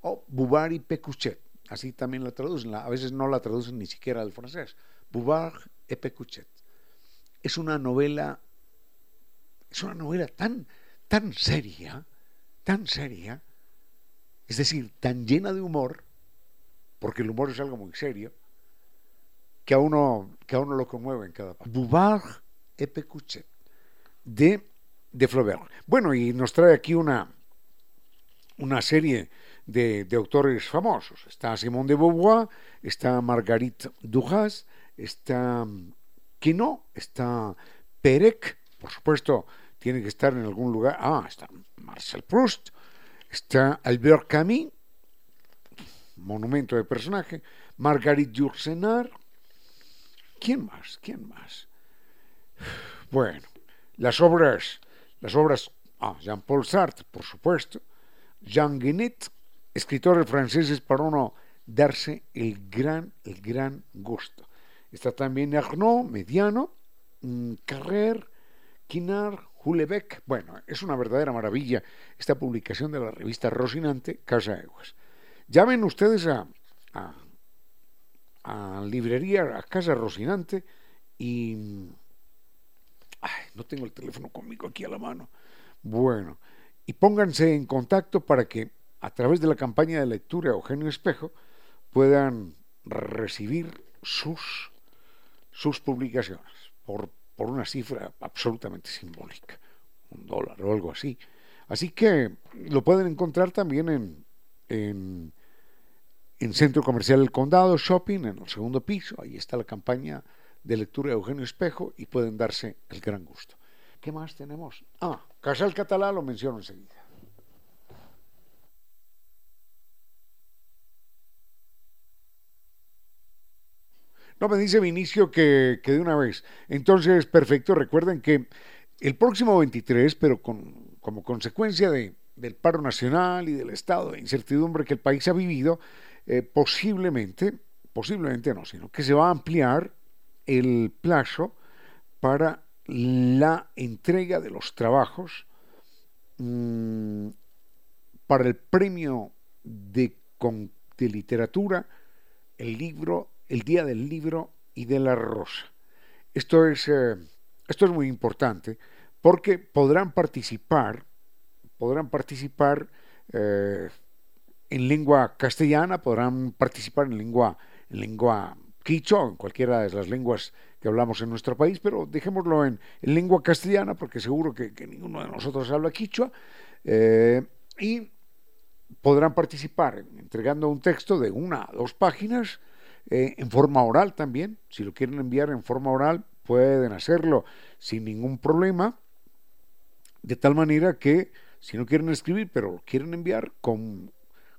[0.00, 1.38] o Bouvard y Pécuchet.
[1.68, 4.76] Así también la traducen, a veces no la traducen ni siquiera al francés.
[5.10, 5.54] Bouvard
[5.88, 6.46] et Pécuchet
[7.42, 8.38] es una novela,
[9.70, 10.66] es una novela tan,
[11.08, 12.04] tan seria,
[12.64, 13.42] tan seria,
[14.46, 16.04] es decir, tan llena de humor,
[16.98, 18.32] porque el humor es algo muy serio,
[19.64, 21.72] que a uno, que a uno lo conmueve en cada parte.
[21.72, 22.42] Bouvard
[22.76, 23.46] et Pécuchet,
[24.24, 24.68] de,
[25.10, 25.70] de Flaubert.
[25.86, 27.28] Bueno, y nos trae aquí una,
[28.58, 29.30] una serie
[29.66, 31.24] de, autores famosos.
[31.28, 32.48] Está Simone de Beauvoir,
[32.82, 35.66] está Marguerite Duras, está
[36.38, 37.54] que no, está
[38.00, 39.46] Perec, por supuesto,
[39.78, 40.96] tiene que estar en algún lugar.
[40.98, 42.70] Ah, está Marcel Proust,
[43.30, 44.72] está Albert Camus,
[46.16, 47.42] monumento de personaje,
[47.76, 49.10] Marguerite Yourcenar.
[50.40, 50.98] ¿Quién más?
[51.00, 51.68] ¿Quién más?
[53.10, 53.46] Bueno,
[53.96, 54.80] las obras,
[55.20, 57.80] las obras, ah, Jean-Paul Sartre, por supuesto,
[58.40, 59.30] Jean Guenet,
[59.74, 61.34] escritores franceses para uno
[61.66, 64.48] darse el gran, el gran gusto
[64.92, 66.70] Está también Arnaud, Mediano,
[67.22, 68.28] mm, Carrer,
[68.86, 70.22] Quinar, Hulebeck.
[70.26, 71.82] Bueno, es una verdadera maravilla
[72.18, 74.94] esta publicación de la revista Rocinante, Casa Aguas.
[75.48, 76.46] Llamen ustedes a,
[76.92, 77.14] a,
[78.44, 80.62] a librería, a Casa Rocinante
[81.18, 81.88] y...
[83.22, 85.30] Ay, no tengo el teléfono conmigo aquí a la mano.
[85.82, 86.38] Bueno,
[86.84, 88.70] y pónganse en contacto para que
[89.02, 91.32] a través de la campaña de lectura Eugenio Espejo,
[91.90, 94.70] puedan recibir sus,
[95.50, 96.46] sus publicaciones
[96.84, 99.58] por, por una cifra absolutamente simbólica,
[100.10, 101.18] un dólar o algo así.
[101.66, 102.30] Así que
[102.70, 104.24] lo pueden encontrar también en,
[104.68, 105.32] en,
[106.38, 109.16] en Centro Comercial El Condado, Shopping, en el segundo piso.
[109.20, 110.22] Ahí está la campaña
[110.62, 113.56] de lectura de Eugenio Espejo y pueden darse el gran gusto.
[114.00, 114.84] ¿Qué más tenemos?
[115.00, 117.01] Ah, Casal Catalá lo menciono enseguida.
[124.42, 126.42] No, me dice Vinicio que, que, de una vez.
[126.68, 127.76] Entonces, perfecto.
[127.76, 128.48] Recuerden que
[128.98, 134.18] el próximo 23, pero con, como consecuencia de, del paro nacional y del estado de
[134.18, 135.78] incertidumbre que el país ha vivido,
[136.26, 137.56] eh, posiblemente,
[137.92, 139.92] posiblemente no, sino que se va a ampliar
[140.44, 141.54] el plazo
[142.18, 145.46] para la entrega de los trabajos
[146.38, 147.28] mmm,
[148.26, 149.30] para el premio
[149.62, 150.16] de,
[150.98, 151.86] de literatura,
[152.58, 155.66] el libro el Día del Libro y de la Rosa.
[156.32, 157.16] Esto es, eh,
[157.68, 158.78] esto es muy importante
[159.20, 161.04] porque podrán participar,
[161.76, 162.88] podrán participar
[163.30, 163.90] eh,
[164.70, 167.58] en lengua castellana, podrán participar en lengua,
[167.90, 172.64] en lengua quichua, en cualquiera de las lenguas que hablamos en nuestro país, pero dejémoslo
[172.64, 176.32] en, en lengua castellana porque seguro que, que, ninguno de nosotros habla quichua.
[176.84, 177.42] Eh,
[177.78, 178.10] y
[179.02, 182.58] podrán participar entregando un texto de una a dos páginas
[183.10, 184.58] eh, en forma oral también.
[184.68, 187.44] Si lo quieren enviar en forma oral, pueden hacerlo
[187.78, 188.98] sin ningún problema.
[190.22, 194.12] De tal manera que si no quieren escribir, pero lo quieren enviar, con,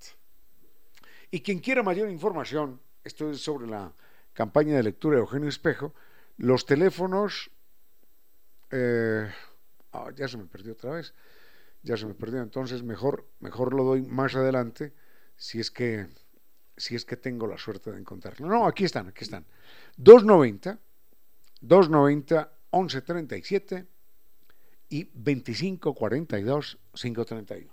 [1.32, 3.91] Y quien quiera mayor información, esto es sobre la
[4.34, 5.93] campaña de lectura de Eugenio Espejo,
[6.38, 7.51] los teléfonos,
[8.71, 9.30] eh,
[9.91, 11.13] oh, ya se me perdió otra vez,
[11.86, 12.42] ya se me perdió.
[12.42, 14.94] Entonces mejor, mejor lo doy más adelante
[15.38, 16.08] si es que
[16.78, 18.48] si es que tengo la suerte de encontrarlo.
[18.48, 19.46] No, aquí están, aquí están.
[19.96, 20.78] 290,
[21.62, 23.88] 290, 1137
[24.90, 27.72] y 2542, 531.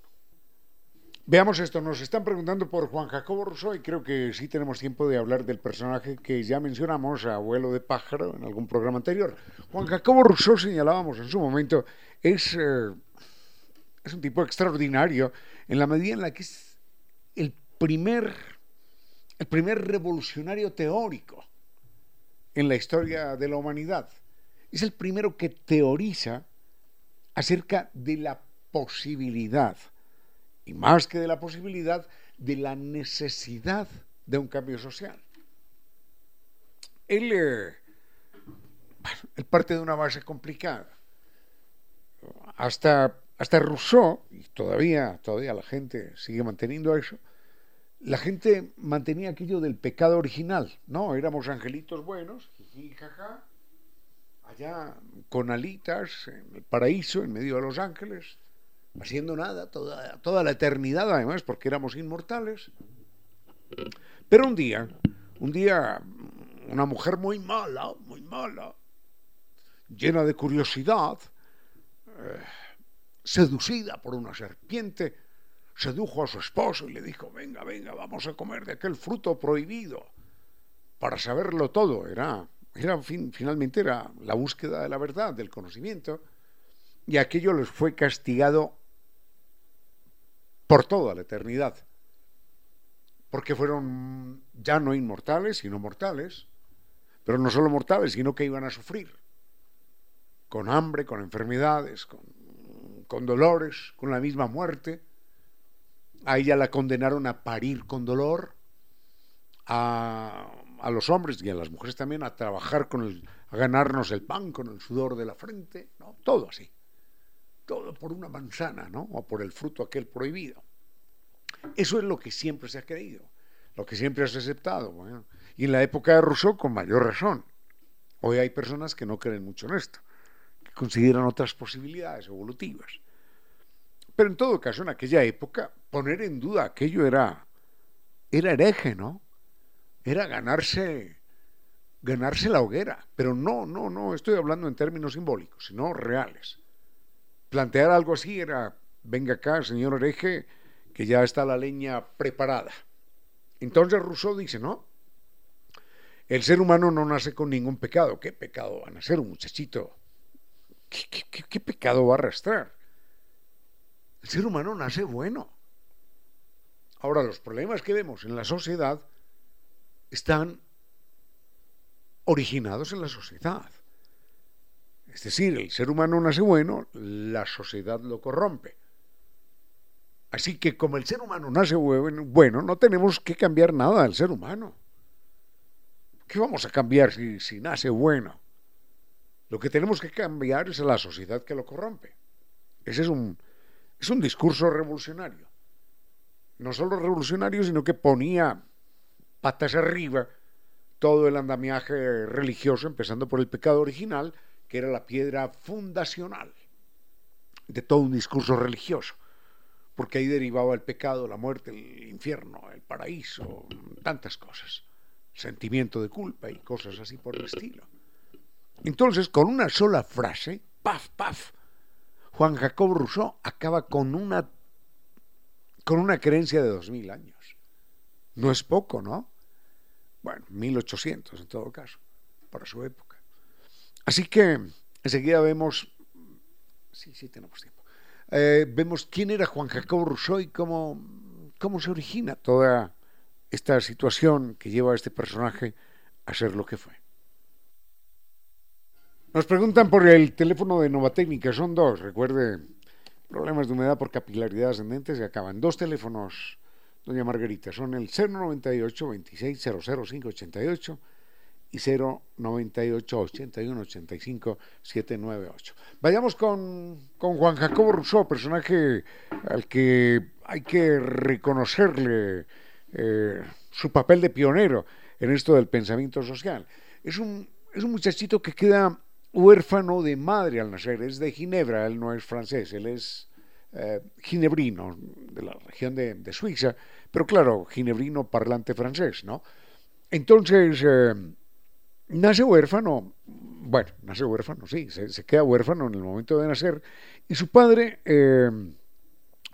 [1.25, 5.09] Veamos esto, nos están preguntando por Juan Jacobo Rousseau y creo que sí tenemos tiempo
[5.09, 9.35] de hablar del personaje que ya mencionamos, abuelo de pájaro, en algún programa anterior.
[9.73, 11.85] Juan Jacobo Rousseau, señalábamos en su momento,
[12.23, 12.55] es...
[12.55, 12.93] Eh,
[14.05, 15.33] es un tipo extraordinario
[15.69, 16.79] en la medida en la que es
[17.37, 18.35] el primer,
[19.39, 21.45] el primer revolucionario teórico
[22.55, 24.09] en la historia de la humanidad.
[24.71, 26.45] Es el primero que teoriza
[27.35, 29.77] acerca de la posibilidad,
[30.65, 32.07] y más que de la posibilidad,
[32.39, 33.89] de la necesidad
[34.27, 35.21] de un cambio social.
[37.09, 37.75] Él, eh,
[39.37, 40.89] él parte de una base complicada.
[42.57, 47.19] Hasta hasta Rousseau, y todavía, todavía la gente sigue manteniendo eso,
[48.01, 51.15] la gente mantenía aquello del pecado original, ¿no?
[51.15, 53.45] Éramos angelitos buenos, jiji, jaja,
[54.45, 54.97] allá
[55.29, 58.39] con alitas, en el paraíso, en medio de los ángeles,
[59.01, 62.71] haciendo nada, toda, toda la eternidad además, porque éramos inmortales.
[64.29, 64.89] Pero un día,
[65.39, 66.03] un día,
[66.69, 68.75] una mujer muy mala, muy mala,
[69.89, 71.19] llena de curiosidad,
[72.07, 72.41] eh,
[73.25, 75.17] seducida por una serpiente,
[75.75, 79.39] sedujo a su esposo y le dijo, venga, venga, vamos a comer de aquel fruto
[79.39, 80.07] prohibido,
[80.99, 82.07] para saberlo todo.
[82.07, 86.23] Era, era fin, finalmente era la búsqueda de la verdad, del conocimiento,
[87.07, 88.77] y aquello les fue castigado
[90.67, 91.77] por toda la eternidad,
[93.31, 96.47] porque fueron ya no inmortales, sino mortales,
[97.25, 99.15] pero no solo mortales, sino que iban a sufrir,
[100.49, 102.21] con hambre, con enfermedades, con
[103.13, 105.03] con dolores, con la misma muerte.
[106.25, 108.55] A ella la condenaron a parir con dolor,
[109.67, 110.51] a,
[110.81, 114.23] a los hombres y a las mujeres también a trabajar con el, a ganarnos el
[114.23, 116.17] pan con el sudor de la frente, ¿no?
[116.25, 116.73] Todo así.
[117.67, 119.03] Todo por una manzana, ¿no?
[119.13, 120.65] O por el fruto aquel prohibido.
[121.77, 123.29] Eso es lo que siempre se ha creído,
[123.77, 124.95] lo que siempre se ha aceptado.
[125.59, 127.45] Y en la época de Rousseau, con mayor razón.
[128.23, 130.01] Hoy hay personas que no creen mucho en esto
[130.75, 133.01] consideran otras posibilidades evolutivas.
[134.15, 137.47] Pero en todo caso, en aquella época, poner en duda aquello era,
[138.31, 139.23] era hereje, ¿no?
[140.05, 141.19] Era ganarse,
[142.03, 143.07] ganarse la hoguera.
[143.17, 146.59] Pero no, no, no estoy hablando en términos simbólicos, sino reales.
[147.49, 150.47] Plantear algo así era, venga acá, señor hereje,
[150.93, 152.73] que ya está la leña preparada.
[153.61, 154.87] Entonces Rousseau dice, no,
[156.29, 158.19] el ser humano no nace con ningún pecado.
[158.19, 159.97] ¿Qué pecado va a nacer un muchachito?
[160.93, 162.75] ¿Qué, pecado va a arrastrar?
[164.23, 165.49] El ser humano nace bueno.
[167.01, 169.01] Ahora, los problemas que vemos en la sociedad
[170.11, 170.61] están
[172.25, 173.71] originados en la sociedad.
[175.07, 178.77] Es decir, el ser humano nace bueno, la sociedad lo corrompe.
[180.31, 184.31] Así que como el ser humano nace bueno, no tenemos que cambiar nada del ser
[184.31, 184.75] humano.
[186.27, 188.42] ¿Qué vamos a cambiar si, nace bueno?
[189.53, 192.17] Lo que tenemos que cambiar es la sociedad que lo corrompe.
[192.87, 193.37] Ese es un,
[194.01, 195.47] es un discurso revolucionario.
[196.57, 198.63] No solo revolucionario, sino que ponía
[199.43, 200.27] patas arriba
[200.99, 204.33] todo el andamiaje religioso, empezando por el pecado original,
[204.69, 206.55] que era la piedra fundacional
[207.69, 209.17] de todo un discurso religioso
[209.95, 213.67] porque ahí derivaba el pecado, la muerte, el infierno, el paraíso,
[214.03, 214.85] tantas cosas,
[215.35, 217.87] sentimiento de culpa y cosas así por el estilo.
[218.85, 221.53] Entonces, con una sola frase, paf, paf,
[222.33, 224.49] Juan Jacob Rousseau acaba con una,
[225.85, 227.57] con una creencia de dos mil años.
[228.35, 229.31] No es poco, ¿no?
[230.23, 231.99] Bueno, 1800 en todo caso,
[232.51, 233.19] para su época.
[234.05, 234.59] Así que
[235.03, 235.93] enseguida vemos,
[236.93, 237.83] sí, sí tenemos tiempo
[238.35, 240.99] eh, vemos quién era Juan Jacobo Rousseau y cómo,
[241.59, 242.95] cómo se origina toda
[243.51, 245.75] esta situación que lleva a este personaje
[246.25, 247.02] a ser lo que fue.
[249.35, 252.59] Nos preguntan por el teléfono de Novatécnica, son dos, recuerde,
[253.29, 255.59] problemas de humedad por capilaridad ascendente se acaban.
[255.59, 256.59] Dos teléfonos,
[257.07, 260.99] doña Margarita, son el 098 26 588
[261.71, 265.75] y 098 81 85 798.
[266.03, 269.03] Vayamos con, con Juan Jacobo Rousseau, personaje
[269.49, 272.45] al que hay que reconocerle
[272.93, 274.85] eh, su papel de pionero
[275.19, 276.67] en esto del pensamiento social.
[277.03, 279.01] Es un, es un muchachito que queda
[279.33, 283.29] huérfano de madre al nacer, es de Ginebra, él no es francés, él es
[283.73, 286.77] eh, ginebrino, de la región de, Suiza,
[287.11, 289.43] pero claro, ginebrino parlante francés, ¿no?
[290.11, 291.15] Entonces, eh,
[292.09, 296.83] nace huérfano, bueno, nace huérfano, sí, se, queda huérfano en el momento de nacer,
[297.27, 298.51] y su padre eh,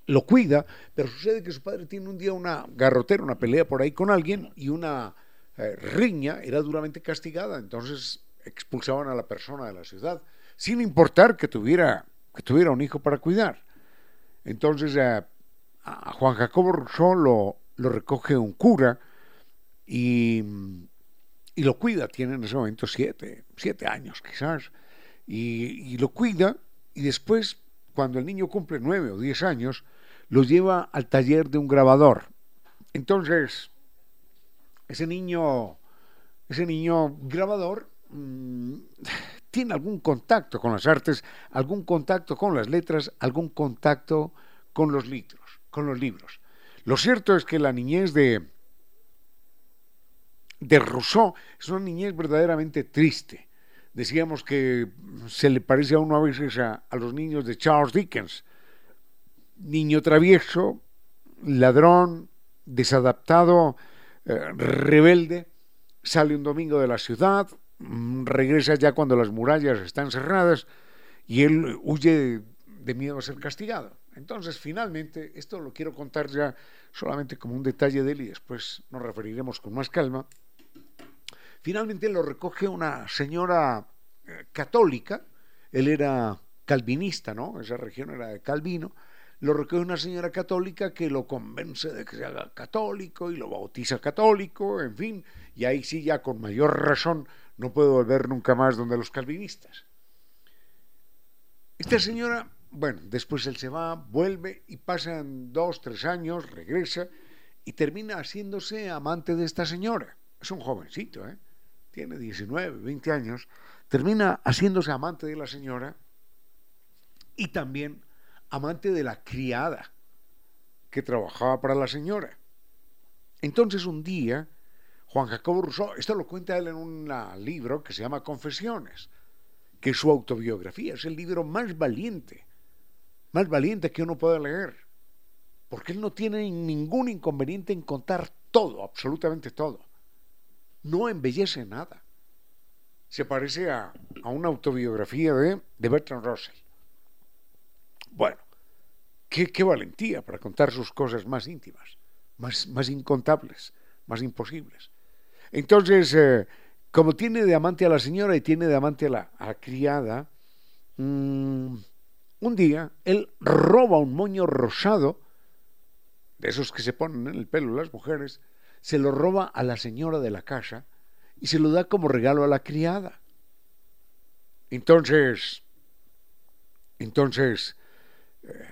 [0.07, 3.83] lo cuida, pero sucede que su padre tiene un día una garrotera, una pelea por
[3.83, 5.15] ahí con alguien, y una
[5.57, 10.21] riña era duramente castigada, entonces expulsaban a la persona de la ciudad,
[10.57, 13.63] sin importar que tuviera, que tuviera un hijo para cuidar.
[14.45, 18.99] Entonces a Juan Jacobo Rousseau lo, recoge un cura,
[19.87, 20.45] y
[21.59, 24.71] y lo cuida, tiene en ese momento siete, siete años quizás,
[25.27, 26.57] y, lo cuida
[26.95, 27.57] y después,
[27.95, 29.83] cuando el niño cumple nueve o diez años,
[30.29, 32.27] lo lleva al taller de un grabador.
[32.93, 33.73] Entonces,
[34.87, 35.79] ese niño,
[36.49, 37.91] ese niño grabador
[39.51, 44.33] tiene algún contacto con las artes, algún contacto con las letras, algún contacto
[44.73, 46.41] con los libros, con los libros.
[46.85, 48.49] Lo cierto es que la niñez de,
[50.61, 53.49] de Rousseau es una niñez verdaderamente triste.
[53.93, 54.89] Decíamos que
[55.27, 58.45] se le parece a uno a veces a, los niños de Charles Dickens.
[59.57, 60.81] Niño travieso,
[61.43, 62.29] ladrón,
[62.65, 63.77] desadaptado,
[64.25, 65.49] eh, rebelde,
[66.03, 70.67] sale un domingo de la ciudad, mm, regresa ya cuando las murallas están cerradas
[71.27, 72.41] y él huye
[72.81, 73.97] de miedo a ser castigado.
[74.17, 76.55] Entonces, finalmente, esto lo quiero contar ya
[76.93, 80.27] solamente como un detalle de él y después nos referiremos con más calma
[81.63, 83.87] Finalmente lo recoge una señora
[84.27, 85.23] eh, católica,
[85.73, 87.61] él era calvinista, ¿no?
[87.61, 88.95] Esa región era de Calvino.
[89.41, 93.49] Lo recoge una señora católica que lo convence de que se haga católico y lo
[93.49, 95.25] bautiza católico, en fin,
[95.55, 97.29] y ahí sí ya con mayor razón
[97.59, 99.85] no puede volver nunca más donde los calvinistas.
[101.77, 107.09] Esta señora, bueno, después él se va, vuelve y pasan dos, tres años, regresa
[107.65, 110.17] y termina haciéndose amante de esta señora.
[110.41, 111.37] Es un jovencito, ¿eh?
[111.91, 113.49] tiene 19, 20 años,
[113.89, 115.97] termina haciéndose amante de la señora
[117.37, 118.03] y también
[118.51, 119.93] amante de la criada
[120.91, 122.39] que trabajaba para la señora.
[123.41, 124.49] Entonces un día,
[125.09, 127.09] Juan Jacobo Rousseau, esto lo cuenta él en un
[127.43, 129.09] libro que se llama Confesiones,
[129.81, 130.95] que su autobiografía.
[130.95, 132.45] Es el libro más valiente,
[133.33, 134.77] más valiente que uno pueda leer.
[135.69, 139.81] Porque él no tiene ningún inconveniente en contar todo, absolutamente todo.
[140.83, 142.03] No embellece nada.
[143.09, 143.93] Se parece a,
[144.25, 146.55] una autobiografía de, de Bertrand Russell.
[148.11, 148.37] Bueno,
[149.29, 151.97] qué, valentía para contar sus cosas más íntimas,
[152.37, 153.73] más, más incontables,
[154.07, 154.91] más imposibles.
[155.53, 156.47] Entonces, eh,
[156.91, 160.29] como tiene de amante a la señora y tiene de amante a la, criada,
[160.97, 161.77] mm,
[162.41, 165.21] un día él roba un moño rosado,
[166.39, 168.41] de esos que se ponen en el pelo las mujeres,
[168.81, 170.87] se lo roba a la señora de la casa
[171.41, 173.21] y se lo da como regalo a la criada.
[174.71, 175.63] Entonces,
[176.99, 177.77] entonces,
[178.43, 178.69] eh,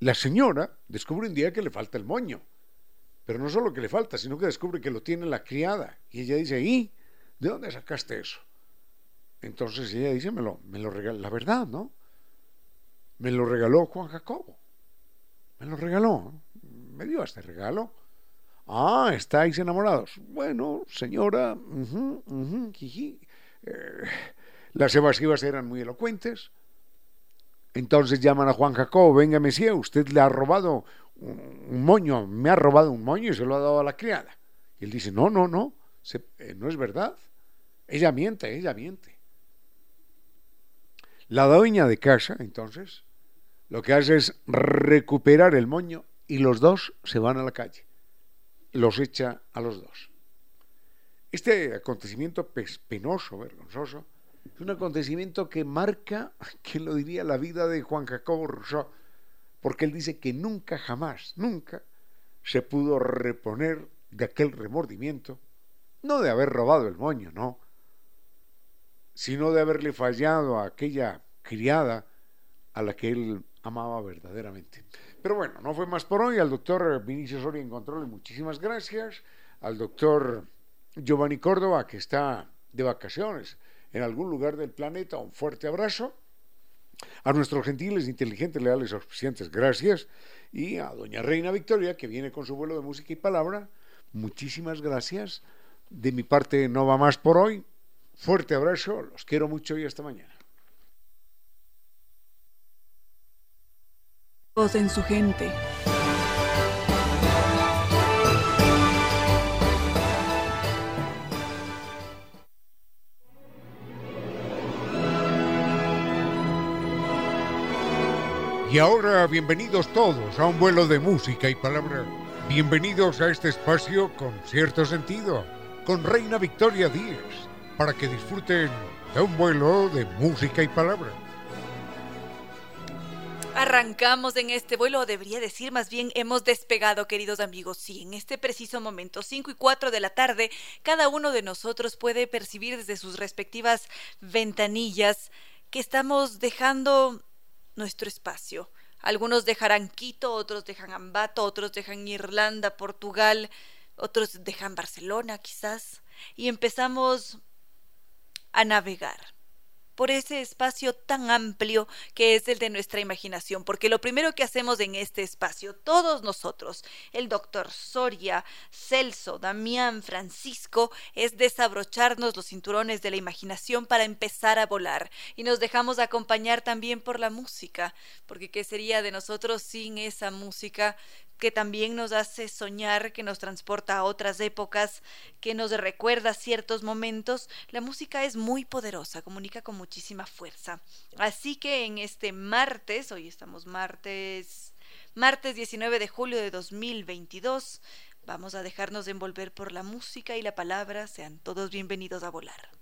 [0.00, 2.40] la señora descubre un día que le falta el moño.
[3.24, 5.98] Pero no solo que le falta, sino que descubre que lo tiene la criada.
[6.10, 6.92] Y ella dice, ¿y
[7.38, 8.40] de dónde sacaste eso?
[9.42, 11.92] Entonces ella dice, me lo, me lo regaló, la verdad, ¿no?
[13.18, 14.58] Me lo regaló Juan Jacobo.
[15.58, 16.32] Me lo regaló.
[16.62, 17.92] Me dio este regalo.
[18.66, 20.12] Ah, estáis enamorados.
[20.28, 21.56] Bueno, señora,
[23.62, 24.04] eh,
[24.72, 26.50] las evasivas eran muy elocuentes.
[27.74, 30.84] Entonces llaman a Juan Jacobo, venga Mesía, usted le ha robado
[31.20, 34.36] un moño, me ha robado un moño y se lo ha dado a la criada.
[34.78, 35.74] Y él dice, no, no, no,
[36.38, 37.16] eh, no es verdad.
[37.86, 39.18] Ella miente, ella miente.
[41.28, 43.04] La dueña de casa, entonces,
[43.68, 47.86] lo que hace es recuperar el moño y los dos se van a la calle.
[48.72, 50.10] Los echa a los dos.
[51.30, 52.48] Este acontecimiento
[52.88, 54.06] penoso, vergonzoso,
[54.44, 58.88] es un acontecimiento que marca, ¿quién lo diría?, la vida de Juan Jacobo Rousseau,
[59.60, 61.82] porque él dice que nunca, jamás, nunca
[62.42, 65.38] se pudo reponer de aquel remordimiento,
[66.02, 67.58] no de haber robado el moño, no,
[69.14, 72.06] sino de haberle fallado a aquella criada
[72.72, 74.84] a la que él amaba verdaderamente.
[75.22, 76.38] Pero bueno, no fue más por hoy.
[76.38, 79.22] Al doctor Vinicio Soria en control, muchísimas gracias.
[79.60, 80.46] Al doctor
[80.96, 83.58] Giovanni Córdoba, que está de vacaciones
[83.92, 85.18] en algún lugar del planeta.
[85.18, 86.14] Un fuerte abrazo.
[87.24, 90.08] A nuestros gentiles, inteligentes, leales, auspiciantes, gracias.
[90.52, 93.68] Y a doña Reina Victoria, que viene con su vuelo de música y palabra,
[94.12, 95.42] muchísimas gracias.
[95.88, 97.64] De mi parte no va más por hoy.
[98.14, 100.40] Fuerte abrazo, los quiero mucho y hasta mañana.
[104.74, 105.50] en su gente.
[118.70, 122.04] Y ahora bienvenidos todos a un vuelo de música y palabra.
[122.48, 125.44] Bienvenidos a este espacio con cierto sentido,
[125.84, 127.18] con Reina Victoria Díez,
[127.76, 128.70] para que disfruten
[129.12, 131.10] de un vuelo de música y palabra.
[133.56, 137.76] Arrancamos en este vuelo, o debería decir más bien hemos despegado, queridos amigos.
[137.76, 140.48] Sí, en este preciso momento, 5 y 4 de la tarde,
[140.84, 143.88] cada uno de nosotros puede percibir desde sus respectivas
[144.20, 145.32] ventanillas
[145.70, 147.24] que estamos dejando
[147.80, 148.70] nuestro espacio.
[149.00, 153.50] Algunos dejarán Quito, otros dejan Ambato, otros dejan Irlanda, Portugal,
[153.96, 156.02] otros dejan Barcelona quizás,
[156.36, 157.38] y empezamos
[158.52, 159.34] a navegar
[160.00, 164.42] por ese espacio tan amplio que es el de nuestra imaginación, porque lo primero que
[164.42, 166.82] hacemos en este espacio, todos nosotros,
[167.12, 174.58] el doctor Soria, Celso, Damián, Francisco, es desabrocharnos los cinturones de la imaginación para empezar
[174.58, 175.10] a volar.
[175.36, 177.94] Y nos dejamos acompañar también por la música,
[178.24, 180.96] porque ¿qué sería de nosotros sin esa música
[181.40, 185.02] que también nos hace soñar, que nos transporta a otras épocas,
[185.40, 190.80] que nos recuerda ciertos momentos, la música es muy poderosa, comunica con muchísima fuerza.
[191.16, 194.74] Así que en este martes, hoy estamos martes,
[195.14, 197.80] martes 19 de julio de 2022,
[198.26, 202.79] vamos a dejarnos envolver por la música y la palabra, sean todos bienvenidos a volar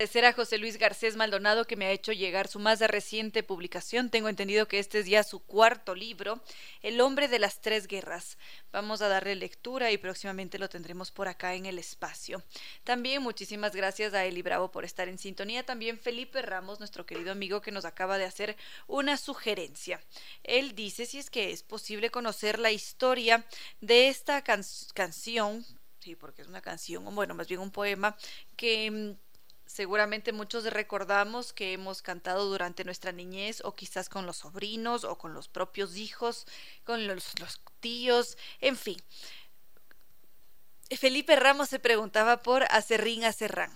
[0.00, 4.08] agradecer a José Luis Garcés Maldonado que me ha hecho llegar su más reciente publicación.
[4.08, 6.40] Tengo entendido que este es ya su cuarto libro,
[6.80, 8.38] El hombre de las tres guerras.
[8.72, 12.42] Vamos a darle lectura y próximamente lo tendremos por acá en el espacio.
[12.82, 15.66] También muchísimas gracias a Eli Bravo por estar en sintonía.
[15.66, 20.00] También Felipe Ramos, nuestro querido amigo que nos acaba de hacer una sugerencia.
[20.44, 23.44] Él dice si es que es posible conocer la historia
[23.82, 25.66] de esta canción
[26.00, 28.16] sí, porque es una canción, bueno, más bien un poema,
[28.56, 29.29] que mm,
[29.80, 35.16] seguramente muchos recordamos que hemos cantado durante nuestra niñez o quizás con los sobrinos o
[35.16, 36.46] con los propios hijos,
[36.84, 37.32] con los,
[37.80, 38.98] tíos, en fin.
[40.98, 43.72] Felipe Ramos se preguntaba por Acerrín Acerrán.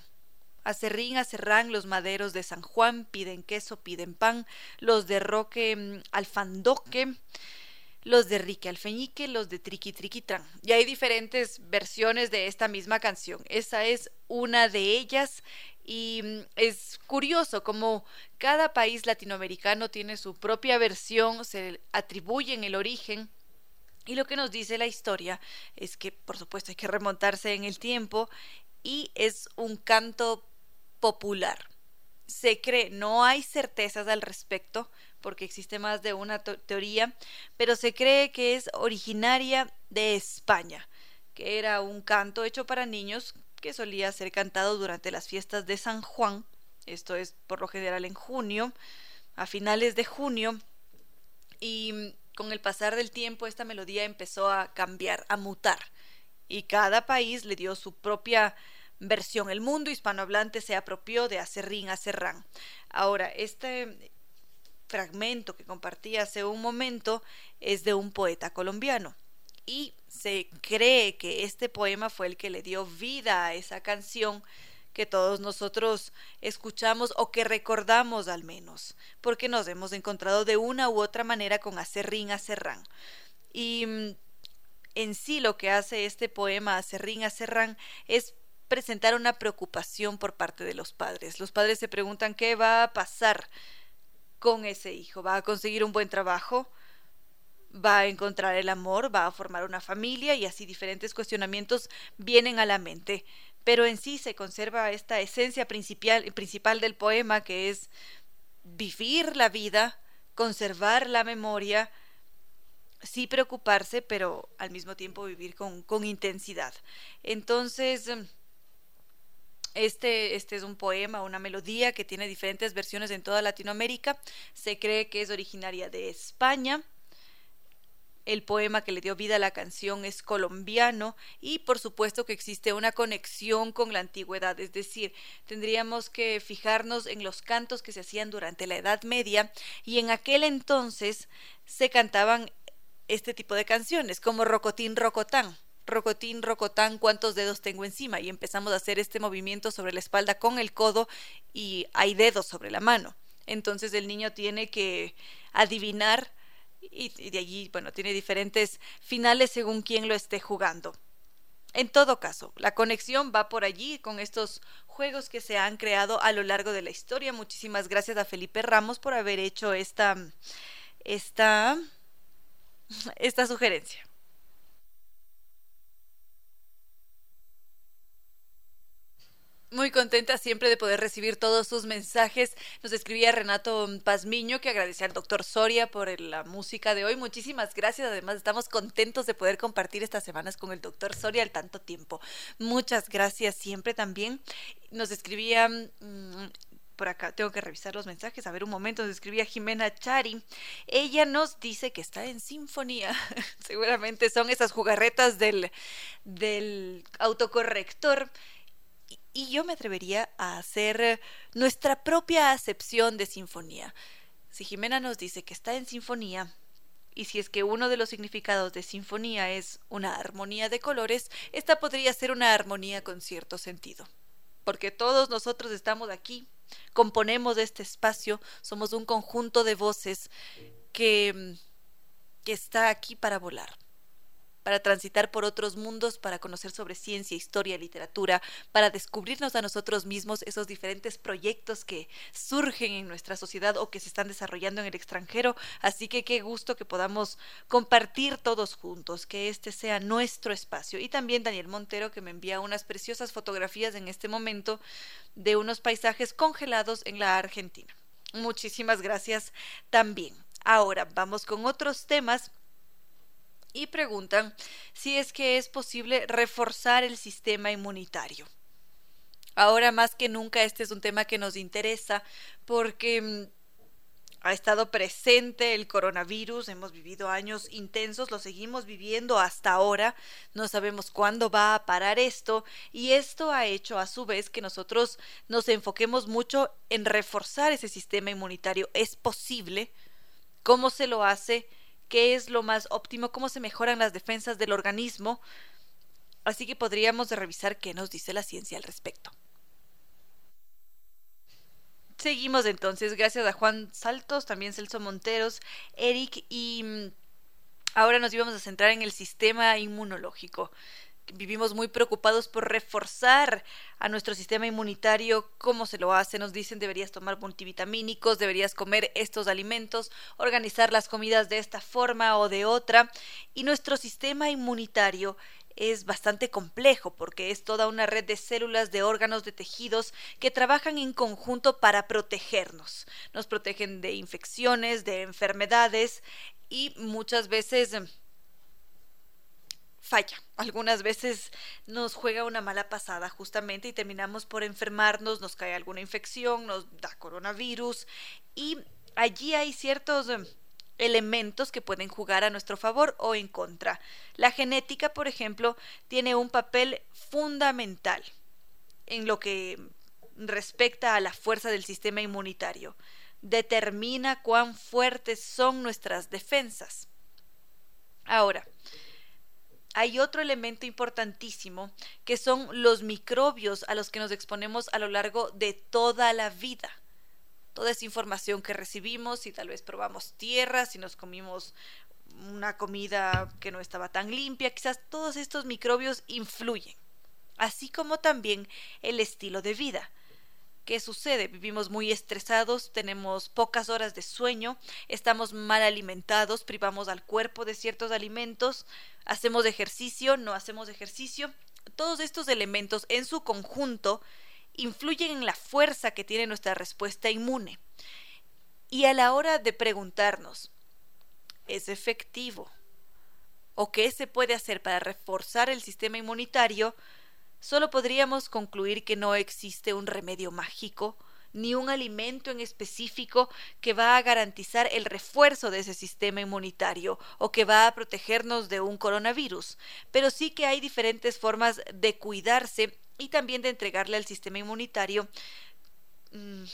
[0.63, 4.47] Acerrín, acerrán, los maderos de San Juan piden queso, piden pan,
[4.81, 7.15] los de Roque mm, Alfandoque,
[8.03, 10.47] los de Rique Alfeñique, los de Triqui Triquitran.
[10.63, 13.43] Y hay diferentes versiones de esta misma canción.
[13.49, 15.43] Esa es una de ellas
[15.85, 18.05] y mm, es curioso como
[18.39, 23.29] cada país latinoamericano tiene su propia versión, se atribuyen el origen
[24.07, 25.41] y lo que nos dice la historia
[25.77, 28.29] es que, por supuesto, hay que remontarse en el tiempo
[28.83, 30.47] y es un canto
[31.01, 31.59] popular.
[32.27, 37.15] Se cree, no hay certezas al respecto, porque existe más de una teoría,
[37.57, 40.87] pero se cree que es originaria de España,
[41.33, 45.79] que era un canto hecho para niños que solía ser cantado durante las fiestas de
[45.79, 46.45] San Juan,
[46.85, 48.75] esto es por lo general en junio,
[49.37, 50.61] a finales de junio,
[51.61, 55.79] y con el pasar del tiempo esta melodía empezó a cambiar, a mutar,
[56.47, 58.55] y cada país le dio su propia
[58.99, 59.49] versión.
[59.49, 62.45] El mundo hispanohablante se apropió de Acerrín Acerrán.
[62.91, 64.13] Ahora, este
[64.89, 67.23] fragmento que compartí hace un momento
[67.61, 69.17] es de un poeta colombiano
[69.67, 74.43] y se cree que este poema fue el que le dio vida a esa canción
[74.93, 80.89] que todos nosotros escuchamos o que recordamos al menos, porque nos hemos encontrado de una
[80.89, 82.83] u otra manera con Acerrín Acerrán.
[83.53, 84.17] Y mm,
[84.95, 88.35] en sí lo que hace este poema Acerrín Acerrán es
[88.69, 91.41] presentar una preocupación por parte de los padres.
[91.41, 93.49] Los padres se preguntan qué va a pasar
[94.39, 95.23] con ese hijo.
[95.23, 96.69] ¿Va a conseguir un buen trabajo?
[97.75, 102.59] Va a encontrar el amor, va a formar una familia y así diferentes cuestionamientos vienen
[102.59, 103.25] a la mente
[103.65, 107.91] pero en sí se conserva esta esencia principal, del poema que es
[108.63, 109.99] vivir la vida,
[110.35, 111.91] conservar la memoria,
[113.03, 116.75] sí preocuparse, pero al mismo tiempo vivir con, con intensidad.
[117.23, 118.11] Entonces,
[119.73, 124.19] este, este es un poema, una melodía que tiene diferentes versiones en toda Latinoamérica.
[124.53, 126.83] Se cree que es originaria de España
[128.27, 132.33] el poema que le dio vida a la canción es colombiano y por supuesto que
[132.33, 135.13] existe una conexión con la antigüedad, es decir,
[135.47, 139.53] tendríamos que fijarnos en los cantos que se hacían durante la Edad Media
[139.85, 141.29] y en aquel entonces
[141.67, 142.51] se cantaban
[143.09, 145.57] este tipo de canciones como Rocotín Rocotán.
[145.87, 148.19] Rocotín, Rocotán, ¿cuántos dedos tengo encima?
[148.19, 151.09] Y empezamos a hacer este movimiento sobre la espalda con el codo
[151.53, 153.15] y hay dedos sobre la mano.
[153.47, 155.15] Entonces el niño tiene que
[155.53, 156.33] adivinar
[156.91, 160.95] y, de allí, bueno, tiene diferentes finales según quien lo esté jugando.
[161.73, 166.23] En todo caso, la conexión va por allí con estos juegos que se han creado
[166.23, 167.33] a lo largo de la historia.
[167.33, 170.17] Muchísimas gracias a Felipe Ramos por haber hecho esta,
[171.03, 171.77] esta,
[173.17, 174.07] esta sugerencia.
[179.75, 182.57] Muy contenta siempre de poder recibir todos sus mensajes.
[182.85, 187.17] Nos escribía Renato Pazmiño que agradecía al doctor Soria por la música de hoy.
[187.17, 188.07] Muchísimas gracias.
[188.07, 192.21] Además, estamos contentos de poder compartir estas semanas con el doctor Soria al tanto tiempo.
[192.61, 194.41] Muchas gracias siempre también.
[194.93, 196.51] Nos escribía mm,
[196.95, 200.41] por acá tengo que revisar los mensajes, a ver un momento, nos escribía Jimena Chari.
[200.87, 203.13] Ella nos dice que está en sinfonía.
[203.67, 205.73] Seguramente son esas jugarretas del,
[206.23, 208.31] del autocorrector
[209.35, 211.21] y yo me atrevería a hacer
[211.53, 213.95] nuestra propia acepción de sinfonía.
[214.51, 216.55] Si Jimena nos dice que está en sinfonía,
[217.15, 221.31] y si es que uno de los significados de sinfonía es una armonía de colores,
[221.53, 224.09] esta podría ser una armonía con cierto sentido.
[224.63, 226.47] Porque todos nosotros estamos aquí,
[226.93, 230.31] componemos este espacio, somos un conjunto de voces
[230.93, 231.57] que,
[232.45, 233.84] que está aquí para volar
[234.65, 238.43] para transitar por otros mundos, para conocer sobre ciencia, historia, literatura,
[238.73, 244.01] para descubrirnos a nosotros mismos esos diferentes proyectos que surgen en nuestra sociedad o que
[244.01, 245.55] se están desarrollando en el extranjero.
[245.81, 247.39] Así que qué gusto que podamos
[247.69, 250.99] compartir todos juntos, que este sea nuestro espacio.
[250.99, 254.81] Y también Daniel Montero que me envía unas preciosas fotografías en este momento
[255.35, 257.95] de unos paisajes congelados en la Argentina.
[258.33, 259.53] Muchísimas gracias
[259.91, 260.35] también.
[260.65, 262.51] Ahora vamos con otros temas
[263.75, 264.55] y preguntan
[264.95, 268.49] si es que es posible reforzar el sistema inmunitario.
[269.57, 272.23] Ahora más que nunca este es un tema que nos interesa
[272.65, 273.45] porque mm,
[274.41, 280.15] ha estado presente el coronavirus, hemos vivido años intensos, lo seguimos viviendo hasta ahora,
[280.53, 284.61] no sabemos cuándo va a parar esto y esto ha hecho a su vez que
[284.61, 285.19] nosotros
[285.49, 288.91] nos enfoquemos mucho en reforzar ese sistema inmunitario.
[288.93, 289.93] ¿Es posible?
[290.63, 291.67] ¿Cómo se lo hace?
[292.09, 295.41] Qué es lo más óptimo, cómo se mejoran las defensas del organismo.
[296.45, 299.31] Así que podríamos revisar qué nos dice la ciencia al respecto.
[302.19, 305.61] Seguimos entonces, gracias a Juan Saltos, también Celso Monteros,
[305.97, 307.13] Eric y mm,
[307.95, 310.71] ahora nos íbamos a centrar en el sistema inmunológico
[311.33, 313.65] vivimos muy preocupados por reforzar
[313.99, 315.51] a nuestro sistema inmunitario.
[315.59, 316.39] ¿Cómo se lo hace?
[316.39, 322.39] Nos dicen deberías tomar multivitamínicos, deberías comer estos alimentos, organizar las comidas de esta forma
[322.39, 323.11] o de otra.
[323.55, 325.37] Y nuestro sistema inmunitario
[325.77, 330.51] es bastante complejo porque es toda una red de células, de órganos, de tejidos que
[330.51, 333.07] trabajan en conjunto para protegernos.
[333.33, 336.23] Nos protegen de infecciones, de enfermedades
[336.69, 337.97] y muchas veces
[340.05, 340.37] falla.
[340.57, 341.51] Algunas veces
[341.87, 346.85] nos juega una mala pasada justamente y terminamos por enfermarnos, nos cae alguna infección, nos
[347.01, 348.07] da coronavirus
[348.55, 348.79] y
[349.17, 350.47] allí hay ciertos em,
[350.99, 353.99] elementos que pueden jugar a nuestro favor o en contra.
[354.37, 355.75] La genética, por ejemplo,
[356.07, 357.01] tiene un papel
[357.31, 358.23] fundamental
[359.07, 359.79] en lo que
[360.37, 362.95] respecta a la fuerza del sistema inmunitario.
[363.41, 367.09] Determina cuán fuertes son nuestras defensas.
[368.27, 368.67] Ahora,
[369.95, 371.91] hay otro elemento importantísimo
[372.25, 376.51] que son los microbios a los que nos exponemos a lo largo de toda la
[376.51, 376.91] vida.
[377.73, 381.75] Toda esa información que recibimos, si tal vez probamos tierra, si nos comimos
[382.51, 386.97] una comida que no estaba tan limpia, quizás todos estos microbios influyen,
[387.57, 388.69] así como también
[389.01, 390.11] el estilo de vida.
[390.85, 391.49] ¿Qué sucede?
[391.49, 394.77] Vivimos muy estresados, tenemos pocas horas de sueño,
[395.09, 398.85] estamos mal alimentados, privamos al cuerpo de ciertos alimentos,
[399.25, 401.55] hacemos ejercicio, no hacemos ejercicio.
[401.97, 404.21] Todos estos elementos en su conjunto
[404.75, 407.79] influyen en la fuerza que tiene nuestra respuesta inmune.
[408.91, 410.71] Y a la hora de preguntarnos,
[411.67, 412.71] ¿es efectivo?
[413.75, 416.95] ¿O qué se puede hacer para reforzar el sistema inmunitario?
[417.65, 421.17] Solo podríamos concluir que no existe un remedio mágico
[421.55, 423.49] ni un alimento en específico
[423.81, 428.69] que va a garantizar el refuerzo de ese sistema inmunitario o que va a protegernos
[428.69, 429.79] de un coronavirus,
[430.11, 435.27] pero sí que hay diferentes formas de cuidarse y también de entregarle al sistema inmunitario
[436.33, 436.65] mm,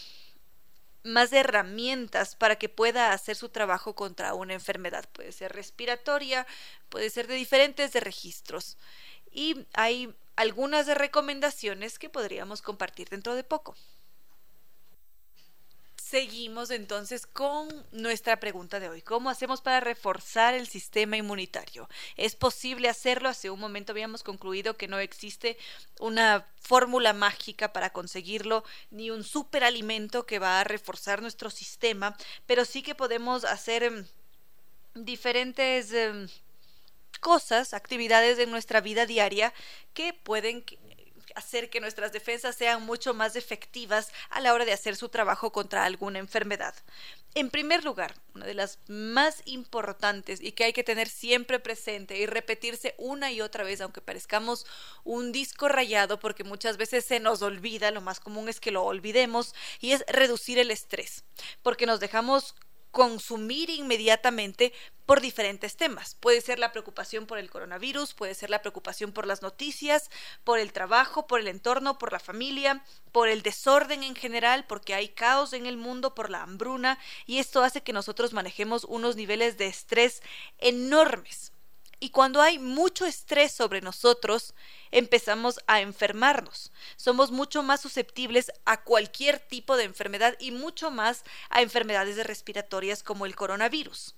[1.04, 5.08] más herramientas para que pueda hacer su trabajo contra una enfermedad.
[5.12, 6.48] Puede ser respiratoria,
[6.88, 8.76] puede ser de diferentes registros.
[9.32, 13.76] Y hay algunas recomendaciones que podríamos compartir dentro de poco.
[15.96, 19.02] Seguimos entonces con nuestra pregunta de hoy.
[19.02, 21.90] ¿Cómo hacemos para reforzar el sistema inmunitario?
[22.16, 23.28] ¿Es posible hacerlo?
[23.28, 25.58] Hace un momento habíamos concluido que no existe
[26.00, 32.16] una fórmula mágica para conseguirlo, ni un superalimento que va a reforzar nuestro sistema,
[32.46, 34.06] pero sí que podemos hacer em,
[34.94, 36.28] diferentes em,
[37.20, 39.52] cosas, actividades en nuestra vida diaria
[39.94, 40.64] que pueden
[41.34, 45.52] hacer que nuestras defensas sean mucho más efectivas a la hora de hacer su trabajo
[45.52, 46.74] contra alguna enfermedad.
[47.34, 52.18] En primer lugar, una de las más importantes y que hay que tener siempre presente
[52.18, 54.66] y repetirse una y otra vez, aunque parezcamos
[55.04, 58.82] un disco rayado, porque muchas veces se nos olvida, lo más común es que lo
[58.82, 61.24] olvidemos, y es reducir el estrés,
[61.62, 62.56] porque nos dejamos
[62.90, 64.72] consumir inmediatamente
[65.06, 66.14] por diferentes temas.
[66.20, 70.08] Puede ser la preocupación por el coronavirus, puede ser la preocupación por las noticias,
[70.44, 74.94] por el trabajo, por el entorno, por la familia, por el desorden en general, porque
[74.94, 79.16] hay caos en el mundo, por la hambruna, y esto hace que nosotros manejemos unos
[79.16, 80.22] niveles de estrés
[80.58, 81.49] enormes.
[82.02, 84.54] Y cuando hay mucho estrés sobre nosotros,
[84.90, 86.72] empezamos a enfermarnos.
[86.96, 93.02] Somos mucho más susceptibles a cualquier tipo de enfermedad y mucho más a enfermedades respiratorias
[93.02, 94.14] como el coronavirus.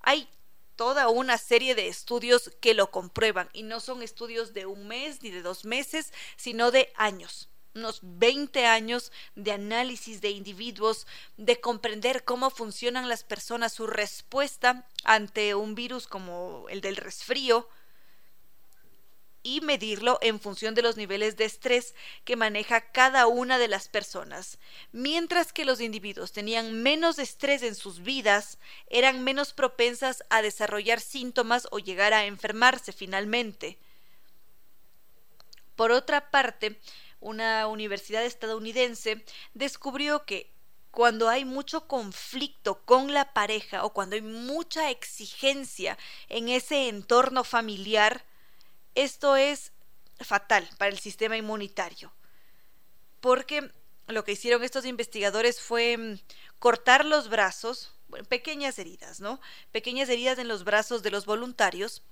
[0.00, 0.28] Hay
[0.76, 5.20] toda una serie de estudios que lo comprueban y no son estudios de un mes
[5.22, 11.06] ni de dos meses, sino de años unos 20 años de análisis de individuos,
[11.36, 17.68] de comprender cómo funcionan las personas, su respuesta ante un virus como el del resfrío
[19.46, 23.86] y medirlo en función de los niveles de estrés que maneja cada una de las
[23.86, 24.58] personas.
[24.90, 28.58] Mientras que los individuos tenían menos estrés en sus vidas,
[28.88, 33.78] eran menos propensas a desarrollar síntomas o llegar a enfermarse finalmente.
[35.76, 36.80] Por otra parte,
[37.26, 40.52] una universidad estadounidense descubrió que
[40.92, 45.98] cuando hay mucho conflicto con la pareja o cuando hay mucha exigencia
[46.28, 48.24] en ese entorno familiar,
[48.94, 49.72] esto es
[50.20, 52.12] fatal para el sistema inmunitario.
[53.20, 53.72] Porque
[54.06, 56.20] lo que hicieron estos investigadores fue mm,
[56.60, 57.92] cortar los brazos,
[58.28, 59.40] pequeñas heridas, ¿no?
[59.72, 62.04] Pequeñas heridas en los brazos de los voluntarios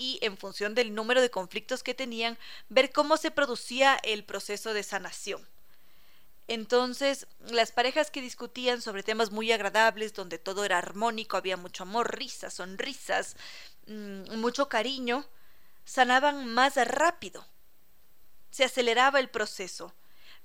[0.00, 2.38] y en función del número de conflictos que tenían,
[2.70, 5.46] ver cómo se producía el proceso de sanación.
[6.48, 11.82] Entonces, las parejas que discutían sobre temas muy agradables, donde todo era armónico, había mucho
[11.82, 13.36] amor, risas, sonrisas,
[13.88, 15.26] mm, mucho cariño,
[15.84, 17.46] sanaban más rápido.
[18.50, 19.92] Se aceleraba el proceso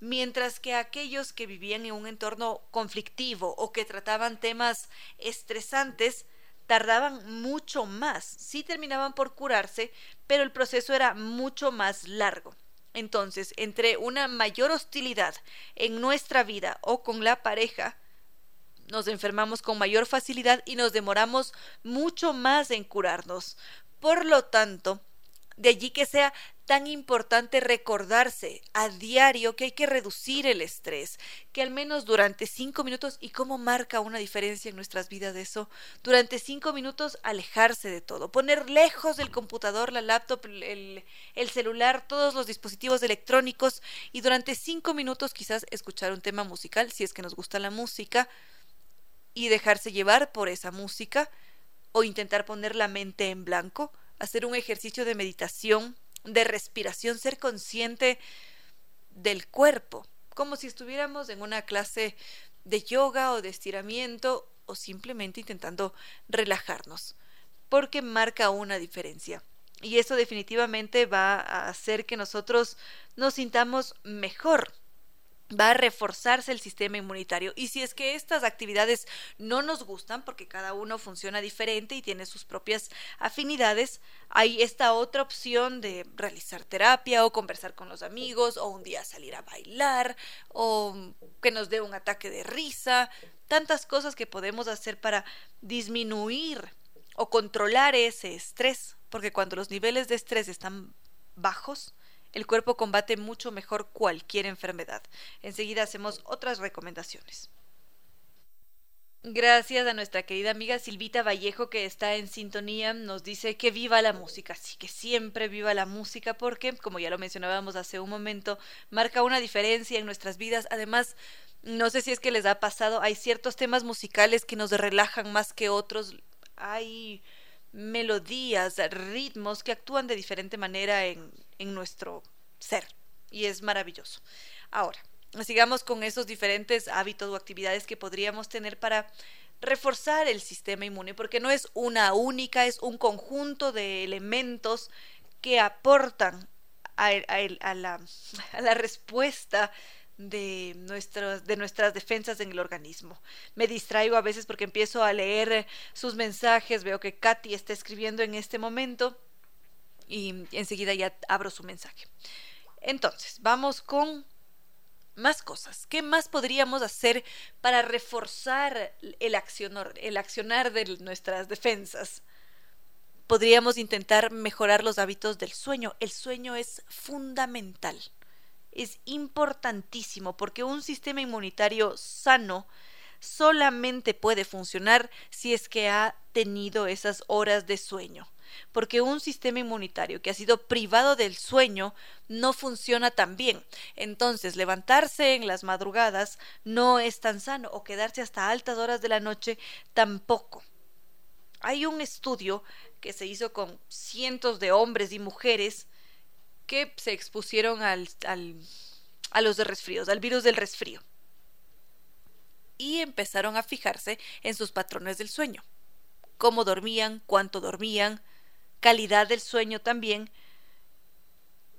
[0.02, 6.26] mientras que aquellos que vivían en un entorno conflictivo o que trataban temas estresantes
[6.68, 8.24] tardaban mucho más.
[8.24, 9.92] Sí terminaban por curarse,
[10.28, 12.56] pero el proceso era mucho más largo.
[12.94, 15.36] Entonces, entre una mayor hostilidad
[15.76, 17.98] en nuestra vida o con la pareja,
[18.88, 21.54] nos enfermamos con mayor facilidad y nos demoramos
[21.84, 23.58] mucho más en curarnos.
[24.00, 25.02] Por lo tanto,
[25.58, 26.34] de allí que sea
[26.66, 31.20] tan importante recordarse a diario que hay que reducir el estrés,
[31.52, 35.70] que al menos durante cinco minutos, y cómo marca una diferencia en nuestras vidas eso,
[36.04, 41.04] durante cinco minutos alejarse de todo, poner lejos del computador, la laptop, el,
[41.36, 46.92] el celular, todos los dispositivos electrónicos, y durante cinco minutos quizás escuchar un tema musical,
[46.92, 48.28] si es que nos gusta la música,
[49.36, 51.30] y dejarse llevar por esa música,
[51.92, 55.96] o intentar poner la mente en blanco, hacer un ejercicio de meditación,
[56.26, 58.20] de respiración, ser consciente
[59.12, 62.16] del cuerpo, como si estuviéramos en una clase
[62.66, 65.94] de yoga o de estiramiento o simplemente intentando
[66.28, 67.16] relajarnos,
[67.70, 69.42] porque marca una diferencia.
[69.82, 72.78] Y eso definitivamente va a hacer que nosotros
[73.16, 74.74] nos sintamos mejor,
[75.52, 77.54] va a reforzarse el sistema inmunitario.
[77.56, 82.02] Y si es que estas actividades no nos gustan, porque cada uno funciona diferente y
[82.02, 82.90] tiene sus propias
[83.20, 88.84] afinidades, hay esta otra opción de realizar terapia o conversar con los amigos o un
[88.84, 90.16] día salir a bailar
[90.50, 93.10] o que nos dé un ataque de risa,
[93.48, 95.26] tantas cosas que podemos hacer para
[95.62, 96.70] disminuir
[97.16, 100.94] o controlar ese estrés, porque cuando los niveles de estrés están
[101.36, 101.94] bajos,
[102.36, 105.02] el cuerpo combate mucho mejor cualquier enfermedad.
[105.42, 107.50] Enseguida hacemos otras recomendaciones.
[109.24, 114.04] Gracias a nuestra querida amiga Silvita Vallejo que está en sintonía, nos dice que viva
[114.04, 118.10] la música, sí que siempre viva la música porque, como ya lo mencionábamos hace un
[118.10, 118.60] momento,
[118.92, 120.68] marca una diferencia en nuestras vidas.
[120.70, 121.16] Además,
[121.64, 125.32] no sé si es que les ha pasado, hay ciertos temas musicales que nos relajan
[125.32, 126.16] más que otros.
[126.58, 127.24] Hay
[127.76, 132.24] melodías, ritmos que actúan de diferente manera en, en nuestro
[132.58, 132.88] ser
[133.30, 134.22] y es maravilloso.
[134.72, 135.00] Ahora,
[135.44, 139.12] sigamos con esos diferentes hábitos o actividades que podríamos tener para
[139.60, 144.90] reforzar el sistema inmune, porque no es una única, es un conjunto de elementos
[145.42, 146.48] que aportan
[146.96, 147.74] a, a
[148.62, 149.72] la respuesta
[150.18, 150.74] de,
[151.46, 153.20] de nuestras defensas en el organismo.
[153.56, 158.24] Me distraigo a veces porque empiezo a leer sus mensajes, veo que Katy está escribiendo
[158.24, 159.18] en este momento
[160.08, 162.08] y enseguida ya abro su mensaje.
[162.82, 164.26] Entonces, vamos con
[165.16, 165.88] más cosas.
[165.88, 167.24] ¿Qué más podríamos hacer
[167.62, 169.36] para reforzar el
[169.96, 172.22] el accionar de nuestras defensas?
[173.28, 175.96] Podríamos intentar mejorar los hábitos del sueño.
[176.00, 178.00] El sueño es fundamental
[178.76, 182.68] es importantísimo porque un sistema inmunitario sano
[183.20, 188.28] solamente puede funcionar si es que ha tenido esas horas de sueño.
[188.72, 191.94] Porque un sistema inmunitario que ha sido privado del sueño
[192.28, 193.66] no funciona tan bien.
[193.96, 199.10] Entonces, levantarse en las madrugadas no es tan sano o quedarse hasta altas horas de
[199.10, 199.58] la noche
[199.94, 200.64] tampoco.
[201.60, 202.64] Hay un estudio
[203.02, 205.88] que se hizo con cientos de hombres y mujeres
[206.66, 208.10] que se expusieron al,
[209.32, 211.02] a los resfríos, al virus del resfrío.
[212.78, 215.64] Y empezaron a fijarse en sus patrones del sueño.
[216.38, 218.22] Cómo dormían, cuánto dormían,
[218.80, 220.30] calidad del sueño también.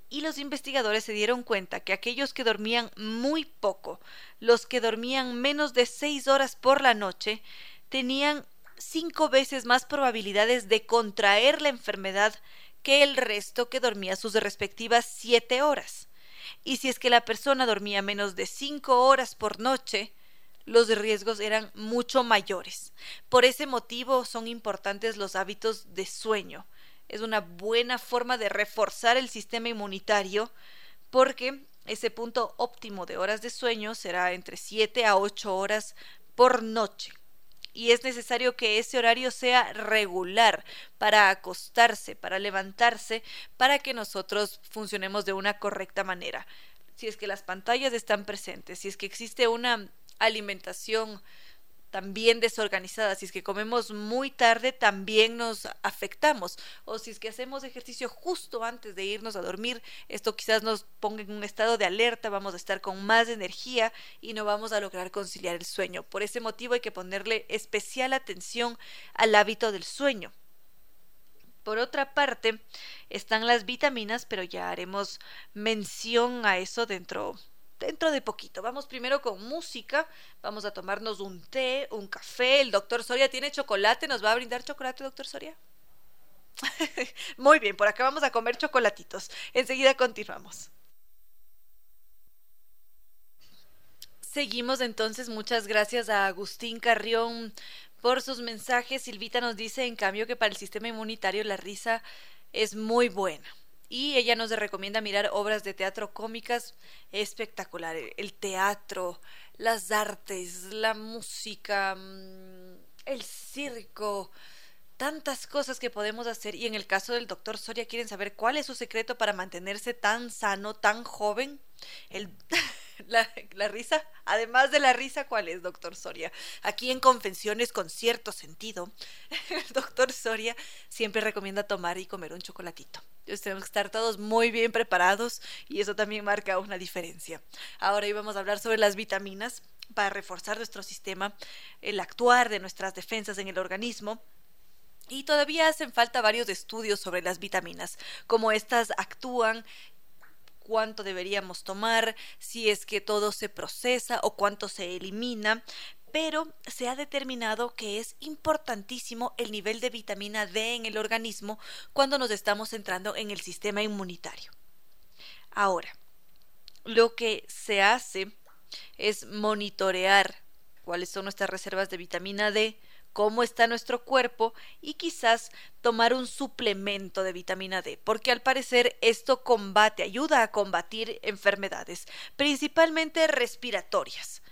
[0.08, 4.00] Y los investigadores se dieron cuenta que aquellos que dormían muy poco,
[4.40, 7.42] los que dormían menos de seis horas por la noche,
[7.88, 8.46] tenían
[8.78, 12.34] cinco veces más probabilidades de contraer la enfermedad
[12.86, 16.06] que el resto que dormía sus respectivas siete horas.
[16.62, 20.12] Y si es que la persona dormía menos de cinco horas por noche,
[20.66, 22.92] los riesgos eran mucho mayores.
[23.28, 26.64] Por ese motivo son importantes los hábitos de sueño.
[27.08, 30.52] Es una buena forma de reforzar el sistema inmunitario
[31.10, 35.96] porque ese punto óptimo de horas de sueño será entre siete a ocho horas
[36.36, 37.12] por noche
[37.76, 40.64] y es necesario que ese horario sea regular
[40.96, 43.22] para acostarse, para levantarse,
[43.58, 46.46] para que nosotros funcionemos de una correcta manera.
[46.94, 51.22] Si es que las pantallas están presentes, si es que existe una alimentación
[51.90, 53.14] también desorganizada.
[53.14, 56.58] Si es que comemos muy tarde, también nos afectamos.
[56.84, 60.84] O si es que hacemos ejercicio justo antes de irnos a dormir, esto quizás nos
[61.00, 64.72] ponga en un estado de alerta, vamos a estar con más energía y no vamos
[64.72, 66.02] a lograr conciliar el sueño.
[66.02, 68.78] Por ese motivo hay que ponerle especial atención
[69.14, 70.32] al hábito del sueño.
[71.62, 72.60] Por otra parte,
[73.10, 75.18] están las vitaminas, pero ya haremos
[75.52, 77.36] mención a eso dentro
[77.78, 78.62] dentro de poquito.
[78.62, 80.06] Vamos primero con música,
[80.42, 82.60] vamos a tomarnos un té, un café.
[82.60, 85.56] El doctor Soria tiene chocolate, ¿nos va a brindar chocolate, doctor Soria?
[87.36, 89.30] Muy bien, por acá vamos a comer chocolatitos.
[89.52, 90.70] Enseguida continuamos.
[94.20, 97.54] Seguimos entonces, muchas gracias a Agustín Carrión
[98.02, 99.02] por sus mensajes.
[99.02, 102.02] Silvita nos dice, en cambio, que para el sistema inmunitario la risa
[102.52, 103.46] es muy buena
[103.88, 106.74] y ella nos recomienda mirar obras de teatro cómicas
[107.12, 107.96] espectacular.
[108.16, 109.20] El teatro,
[109.56, 112.76] las artes, la música, mm,
[113.06, 114.30] el circo,
[114.96, 116.54] tantas cosas que podemos hacer.
[116.54, 119.94] Y en el caso del doctor Soria, quieren saber cuál es su secreto para mantenerse
[119.94, 121.60] tan sano, tan joven.
[122.10, 122.30] El.
[123.08, 126.32] La, risa, además de la risa, ¿cuál es, doctor Soria?
[126.62, 128.90] Aquí en Confesiones con cierto sentido,
[129.50, 130.56] el doctor Soria
[130.88, 133.02] siempre recomienda tomar y comer un chocolatito.
[133.26, 137.42] Entonces tenemos que estar todos muy bien preparados y eso también marca una diferencia.
[137.80, 139.62] Ahora íbamos a hablar sobre las vitaminas
[139.94, 141.34] para reforzar nuestro sistema,
[141.82, 144.22] el actuar de nuestras defensas en el organismo.
[145.08, 147.98] Y todavía hacen falta varios estudios sobre las vitaminas,
[148.28, 149.64] cómo estas actúan
[150.60, 155.64] cuánto deberíamos tomar, si es que todo se procesa o cuánto se elimina,
[156.12, 161.58] pero se ha determinado que es importantísimo el nivel de vitamina D en el organismo
[161.92, 164.50] cuando nos estamos entrando en el sistema inmunitario.
[165.50, 165.94] Ahora,
[166.84, 168.30] lo que se hace
[168.96, 170.36] es monitorear
[170.82, 172.78] cuáles son nuestras reservas de vitamina D,
[173.12, 174.52] cómo está nuestro cuerpo
[174.82, 175.50] y quizás
[175.80, 182.06] tomar un suplemento de vitamina D, porque al parecer esto combate, ayuda a combatir enfermedades,
[182.36, 184.42] principalmente respiratorias.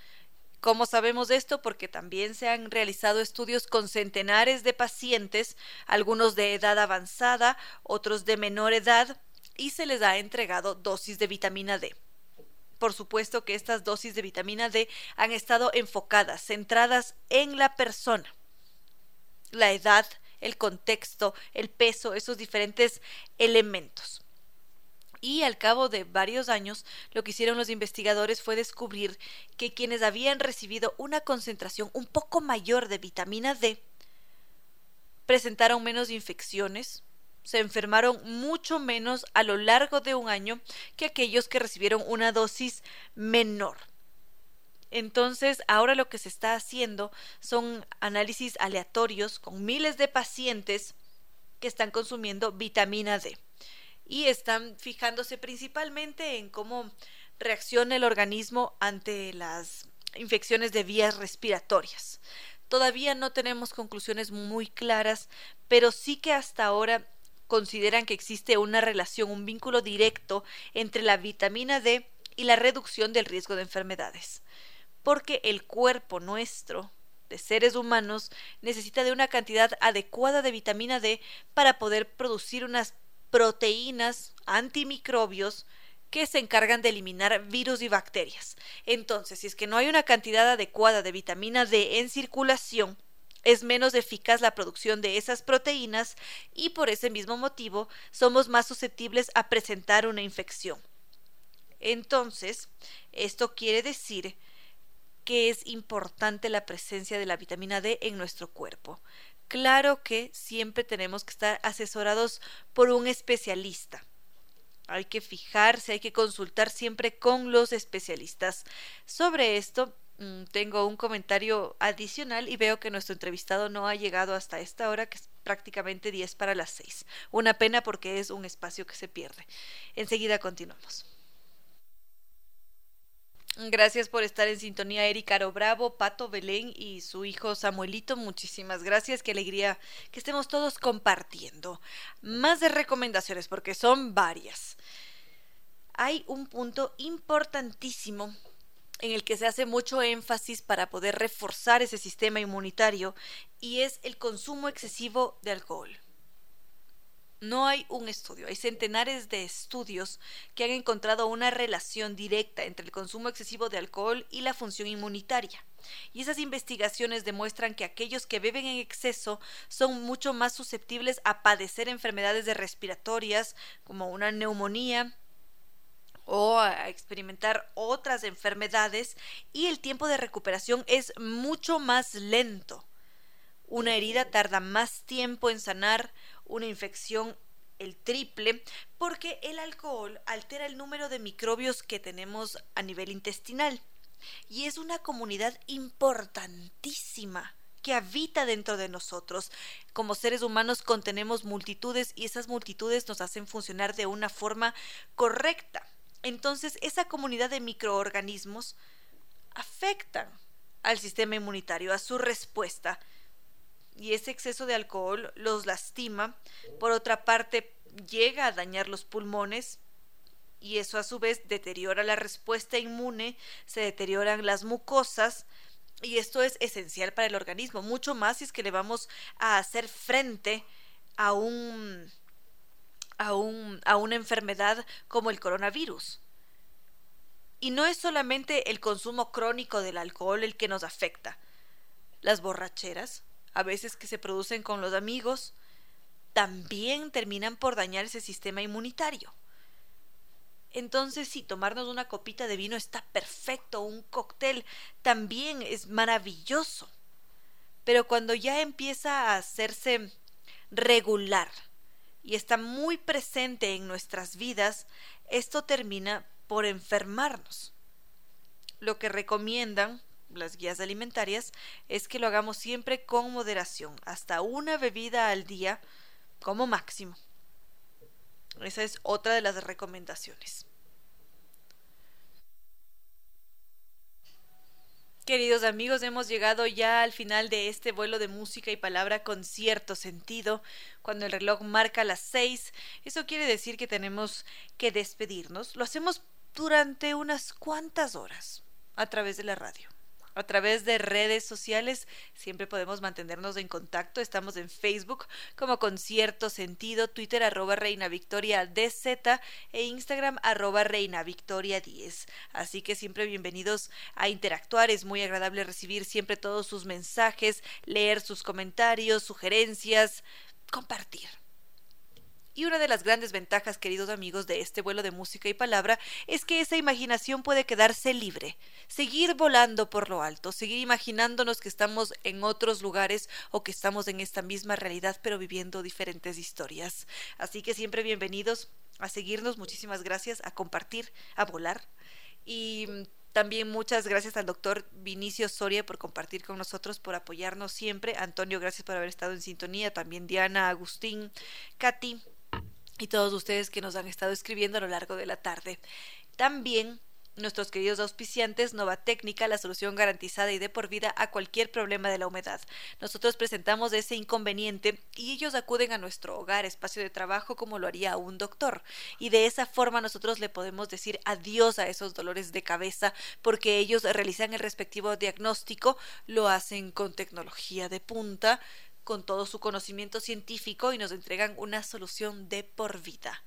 [0.65, 1.61] ¿Cómo sabemos esto?
[1.61, 8.25] Porque también se han realizado estudios con centenares de pacientes, algunos de edad avanzada, otros
[8.25, 9.21] de menor edad,
[9.59, 11.95] y se les ha entregado dosis de vitamina D.
[12.79, 18.35] Por supuesto que estas dosis de vitamina D han estado enfocadas, centradas en la persona
[19.51, 20.07] la edad,
[20.41, 23.03] el contexto, el peso, esos diferentes
[23.37, 24.24] elementos.
[25.25, 29.19] Y al cabo de varios años, lo que hicieron los investigadores fue descubrir
[29.57, 33.83] que quienes habían recibido una concentración un poco mayor de vitamina D
[35.25, 37.05] presentaron menos infecciones,
[37.43, 40.61] se enfermaron mucho menos a lo largo de un año
[40.95, 42.83] que aquellos que recibieron una dosis
[43.15, 43.79] menor.
[44.91, 47.11] Entonces, ahora lo que se está haciendo
[47.41, 50.95] son análisis aleatorios con miles de pacientes
[51.61, 53.39] que están consumiendo vitamina D
[54.07, 56.91] y están fijándose principalmente en cómo
[57.39, 62.21] reacciona el organismo ante las infecciones de vías respiratorias.
[62.69, 65.29] Todavía no tenemos conclusiones muy claras,
[65.69, 67.07] pero sí que hasta ahora
[67.47, 73.13] consideran que existe una relación, un vínculo directo entre la vitamina D y la reducción
[73.13, 74.43] del riesgo de enfermedades
[75.05, 76.91] porque el cuerpo nuestro
[77.29, 78.31] de seres humanos
[78.63, 81.21] necesita de una cantidad adecuada de vitamina D
[81.53, 82.95] para poder producir unas
[83.35, 85.67] proteínas antimicrobios
[86.09, 88.57] que se encargan de eliminar virus y bacterias.
[88.87, 92.97] Entonces, si es que no hay una cantidad adecuada de vitamina D en circulación,
[93.43, 96.15] es menos eficaz la producción de esas proteínas
[96.55, 100.81] y por ese mismo motivo somos más susceptibles a presentar una infección.
[101.81, 102.69] Entonces,
[103.11, 104.37] esto quiere decir
[105.25, 109.01] que es importante la presencia de la vitamina D en nuestro cuerpo.
[109.49, 112.41] Claro que siempre tenemos que estar asesorados
[112.73, 114.05] por un especialista.
[114.87, 118.65] Hay que fijarse, hay que consultar siempre con los especialistas.
[119.07, 124.35] Sobre esto mm, tengo un comentario adicional y veo que nuestro entrevistado no ha llegado
[124.35, 127.07] hasta esta hora, que es prácticamente 10 para las 6.
[127.31, 129.47] Una pena porque es un espacio que se pierde.
[129.95, 131.14] Enseguida continuamos.
[133.57, 138.17] Gracias por estar en sintonía, Erika Bravo, Pato Belén y su hijo Samuelito.
[138.17, 139.23] Muchísimas gracias.
[139.23, 139.79] Qué alegría
[140.11, 141.81] que estemos todos compartiendo.
[142.21, 144.77] Más de recomendaciones, porque son varias.
[145.93, 148.35] Hay un punto importantísimo
[148.99, 153.15] en el que se hace mucho énfasis para poder reforzar ese sistema inmunitario
[153.61, 155.97] y es el consumo excesivo de alcohol.
[157.45, 160.19] No hay un estudio, hay centenares de estudios
[160.55, 164.89] que han encontrado una relación directa entre el consumo excesivo de alcohol y la función
[164.89, 165.63] inmunitaria.
[166.15, 171.43] Y esas investigaciones demuestran que aquellos que beben en exceso son mucho más susceptibles a
[171.43, 173.55] padecer enfermedades respiratorias
[173.85, 175.15] como una neumonía,
[176.25, 179.19] o a experimentar otras enfermedades
[179.53, 182.87] y el tiempo de recuperación es mucho más lento.
[183.67, 186.13] Una herida tarda más tiempo en sanar,
[186.45, 187.37] una infección
[187.79, 188.63] el triple,
[188.99, 193.81] porque el alcohol altera el número de microbios que tenemos a nivel intestinal.
[194.49, 199.53] Y es una comunidad importantísima que habita dentro de nosotros.
[199.93, 204.75] Como seres humanos contenemos multitudes y esas multitudes nos hacen funcionar de una forma
[205.15, 205.87] correcta.
[206.23, 208.77] Entonces, esa comunidad de microorganismos
[209.51, 210.29] afectan
[210.83, 212.99] al sistema inmunitario, a su respuesta
[213.97, 216.37] y ese exceso de alcohol los lastima.
[216.81, 217.75] Por otra parte,
[218.09, 219.79] llega a dañar los pulmones
[220.61, 225.47] y eso a su vez deteriora la respuesta inmune, se deterioran las mucosas
[226.03, 229.59] y esto es esencial para el organismo, mucho más si es que le vamos a
[229.59, 230.65] hacer frente
[231.17, 232.11] a un
[233.17, 236.21] a, un, a una enfermedad como el coronavirus.
[237.61, 241.39] Y no es solamente el consumo crónico del alcohol el que nos afecta.
[242.21, 243.23] Las borracheras,
[243.55, 245.55] a veces que se producen con los amigos,
[246.33, 249.33] también terminan por dañar ese sistema inmunitario.
[250.73, 254.65] Entonces, sí, tomarnos una copita de vino está perfecto, un cóctel
[255.03, 256.91] también es maravilloso.
[257.85, 260.11] Pero cuando ya empieza a hacerse
[260.73, 261.49] regular
[262.25, 264.89] y está muy presente en nuestras vidas,
[265.31, 267.73] esto termina por enfermarnos.
[268.81, 270.03] Lo que recomiendan
[270.37, 271.53] las guías alimentarias
[271.89, 275.81] es que lo hagamos siempre con moderación, hasta una bebida al día
[276.41, 277.17] como máximo.
[278.61, 280.67] Esa es otra de las recomendaciones.
[285.25, 289.43] Queridos amigos, hemos llegado ya al final de este vuelo de música y palabra con
[289.43, 290.63] cierto sentido.
[291.01, 292.75] Cuando el reloj marca las seis,
[293.07, 294.45] eso quiere decir que tenemos
[294.77, 295.77] que despedirnos.
[295.77, 296.21] Lo hacemos
[296.55, 298.65] durante unas cuantas horas
[298.97, 299.94] a través de la radio
[300.35, 302.07] a través de redes sociales.
[302.35, 304.21] Siempre podemos mantenernos en contacto.
[304.21, 309.41] Estamos en Facebook como Concierto Sentido, Twitter arroba Reina Victoria DZ
[309.73, 312.27] e Instagram arroba Reina Victoria 10.
[312.53, 314.91] Así que siempre bienvenidos a interactuar.
[314.91, 320.25] Es muy agradable recibir siempre todos sus mensajes, leer sus comentarios, sugerencias,
[320.71, 321.44] compartir.
[322.57, 325.99] Y una de las grandes ventajas, queridos amigos, de este vuelo de música y palabra
[326.29, 328.57] es que esa imaginación puede quedarse libre,
[328.87, 334.07] seguir volando por lo alto, seguir imaginándonos que estamos en otros lugares o que estamos
[334.07, 337.09] en esta misma realidad pero viviendo diferentes historias.
[337.39, 338.71] Así que siempre bienvenidos
[339.01, 341.83] a seguirnos, muchísimas gracias, a compartir, a volar
[342.45, 342.87] y
[343.35, 348.15] también muchas gracias al doctor Vinicio Soria por compartir con nosotros, por apoyarnos siempre.
[348.17, 349.93] Antonio, gracias por haber estado en sintonía.
[349.93, 351.33] También Diana, Agustín,
[351.77, 352.23] Katy,
[352.99, 355.79] y todos ustedes que nos han estado escribiendo a lo largo de la tarde.
[356.37, 357.01] También
[357.37, 362.09] nuestros queridos auspiciantes Nova Técnica, la solución garantizada y de por vida a cualquier problema
[362.09, 362.61] de la humedad.
[363.01, 367.89] Nosotros presentamos ese inconveniente y ellos acuden a nuestro hogar, espacio de trabajo, como lo
[367.89, 368.83] haría un doctor.
[369.19, 373.79] Y de esa forma nosotros le podemos decir adiós a esos dolores de cabeza porque
[373.79, 378.61] ellos realizan el respectivo diagnóstico, lo hacen con tecnología de punta,
[379.05, 383.43] con todo su conocimiento científico y nos entregan una solución de por vida.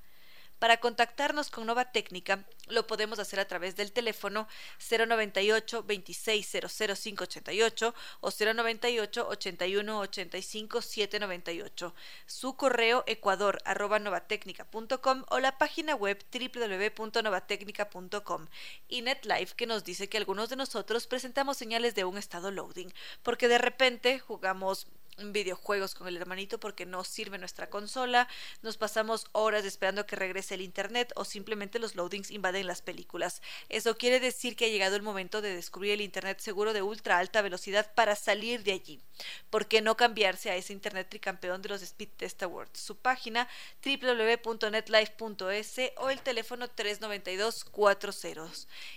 [0.58, 4.48] Para contactarnos con Nova Técnica lo podemos hacer a través del teléfono
[4.90, 11.94] 098 2600588 o 098 81 85 798,
[12.26, 18.48] su correo ecuador novatecnica.com o la página web www.novatecnica.com
[18.88, 22.92] y NetLife que nos dice que algunos de nosotros presentamos señales de un estado loading
[23.22, 28.28] porque de repente jugamos videojuegos con el hermanito porque no sirve nuestra consola,
[28.62, 33.42] nos pasamos horas esperando que regrese el internet o simplemente los loadings invaden las películas.
[33.68, 37.18] Eso quiere decir que ha llegado el momento de descubrir el internet seguro de ultra
[37.18, 39.02] alta velocidad para salir de allí.
[39.50, 42.80] ¿Por qué no cambiarse a ese internet tricampeón de los Speed Test Awards?
[42.80, 43.48] Su página
[43.84, 47.98] www.netlife.es o el teléfono 392 40.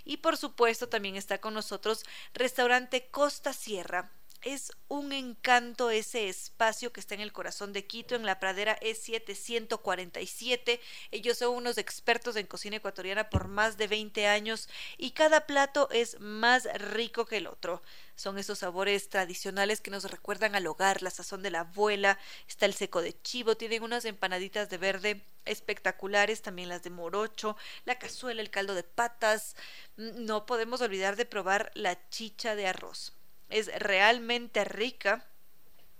[0.05, 4.11] Y por supuesto también está con nosotros Restaurante Costa Sierra
[4.41, 8.79] es un encanto ese espacio que está en el corazón de Quito, en la pradera
[8.79, 10.79] E747.
[11.11, 15.89] Ellos son unos expertos en cocina ecuatoriana por más de 20 años y cada plato
[15.91, 17.81] es más rico que el otro.
[18.15, 22.65] Son esos sabores tradicionales que nos recuerdan al hogar, la sazón de la abuela, está
[22.65, 27.97] el seco de chivo, tienen unas empanaditas de verde espectaculares, también las de morocho, la
[27.97, 29.55] cazuela, el caldo de patas.
[29.95, 33.13] No podemos olvidar de probar la chicha de arroz
[33.51, 35.27] es realmente rica.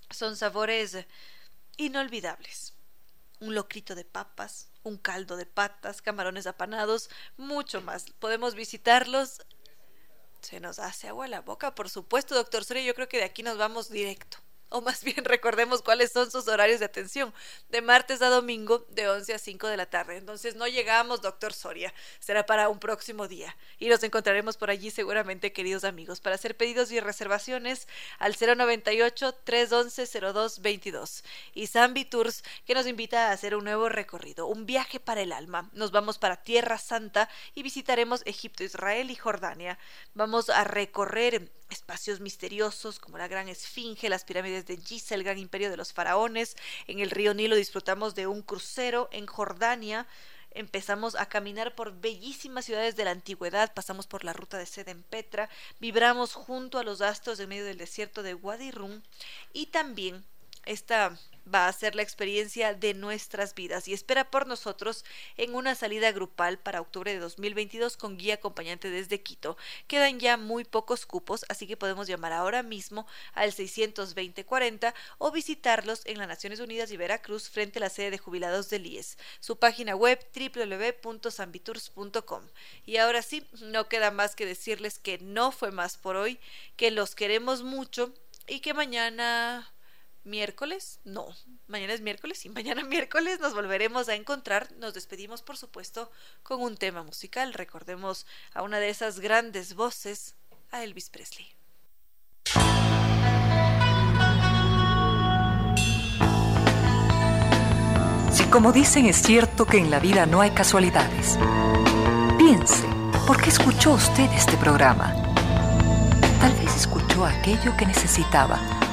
[0.10, 0.98] Son sabores
[1.78, 2.74] inolvidables.
[3.40, 8.06] Un locrito de papas, un caldo de patas, camarones apanados, mucho más.
[8.20, 9.42] Podemos visitarlos.
[10.42, 12.84] Se nos hace agua la boca, por supuesto, doctor Soria.
[12.84, 14.38] Yo creo que de aquí nos vamos directo
[14.72, 17.34] o más bien recordemos cuáles son sus horarios de atención,
[17.70, 20.18] de martes a domingo de 11 a 5 de la tarde.
[20.18, 24.90] Entonces no llegamos, doctor Soria, será para un próximo día y nos encontraremos por allí
[24.90, 27.88] seguramente, queridos amigos, para hacer pedidos y reservaciones
[28.18, 31.24] al 098-311-0222
[31.54, 35.34] y Zambi Tours que nos invita a hacer un nuevo recorrido, un viaje para el
[35.34, 35.70] alma.
[35.74, 39.78] Nos vamos para Tierra Santa y visitaremos Egipto, Israel y Jordania.
[40.14, 44.26] Vamos a recorrer espacios misteriosos como la Gran Esfinge, las
[44.66, 46.56] de Giza, el gran imperio de los faraones.
[46.88, 50.08] En el río Nilo disfrutamos de un crucero en Jordania.
[50.52, 54.92] Empezamos a caminar por bellísimas ciudades de la antigüedad, pasamos por la ruta de seda
[54.92, 59.02] en Petra, vibramos junto a los astros en medio del desierto de Wadi Rum
[59.54, 60.26] y también
[60.66, 61.18] esta
[61.52, 65.06] va a ser la experiencia de nuestras vidas y espera por nosotros
[65.38, 69.58] en una salida grupal para octubre de 2022 con guía acompañante desde Quito.
[69.88, 76.02] Quedan ya muy pocos cupos, así que podemos llamar ahora mismo al 620-40 o visitarlos
[76.06, 79.18] en las Naciones Unidas y Veracruz frente a la sede de jubilados del IES.
[79.40, 82.44] Su página web www.sambitours.com.
[82.86, 86.40] Y ahora sí, no queda más que decirles que no fue más por hoy,
[86.76, 88.14] que los queremos mucho
[88.48, 89.72] y que mañana
[90.24, 91.28] miércoles, no,
[91.68, 94.72] mañana es miércoles y mañana miércoles nos volveremos a encontrar.
[94.78, 96.12] Nos despedimos, por supuesto,
[96.44, 97.54] con un tema musical.
[97.54, 100.36] Recordemos a una de esas grandes voces,
[100.72, 101.48] a Elvis Presley.
[108.32, 111.38] Si como dicen es cierto que en la vida no hay casualidades,
[112.38, 112.86] piense,
[113.28, 115.14] ¿por qué escuchó usted este programa?
[116.40, 118.60] Tal vez escuchó aquello que necesitaba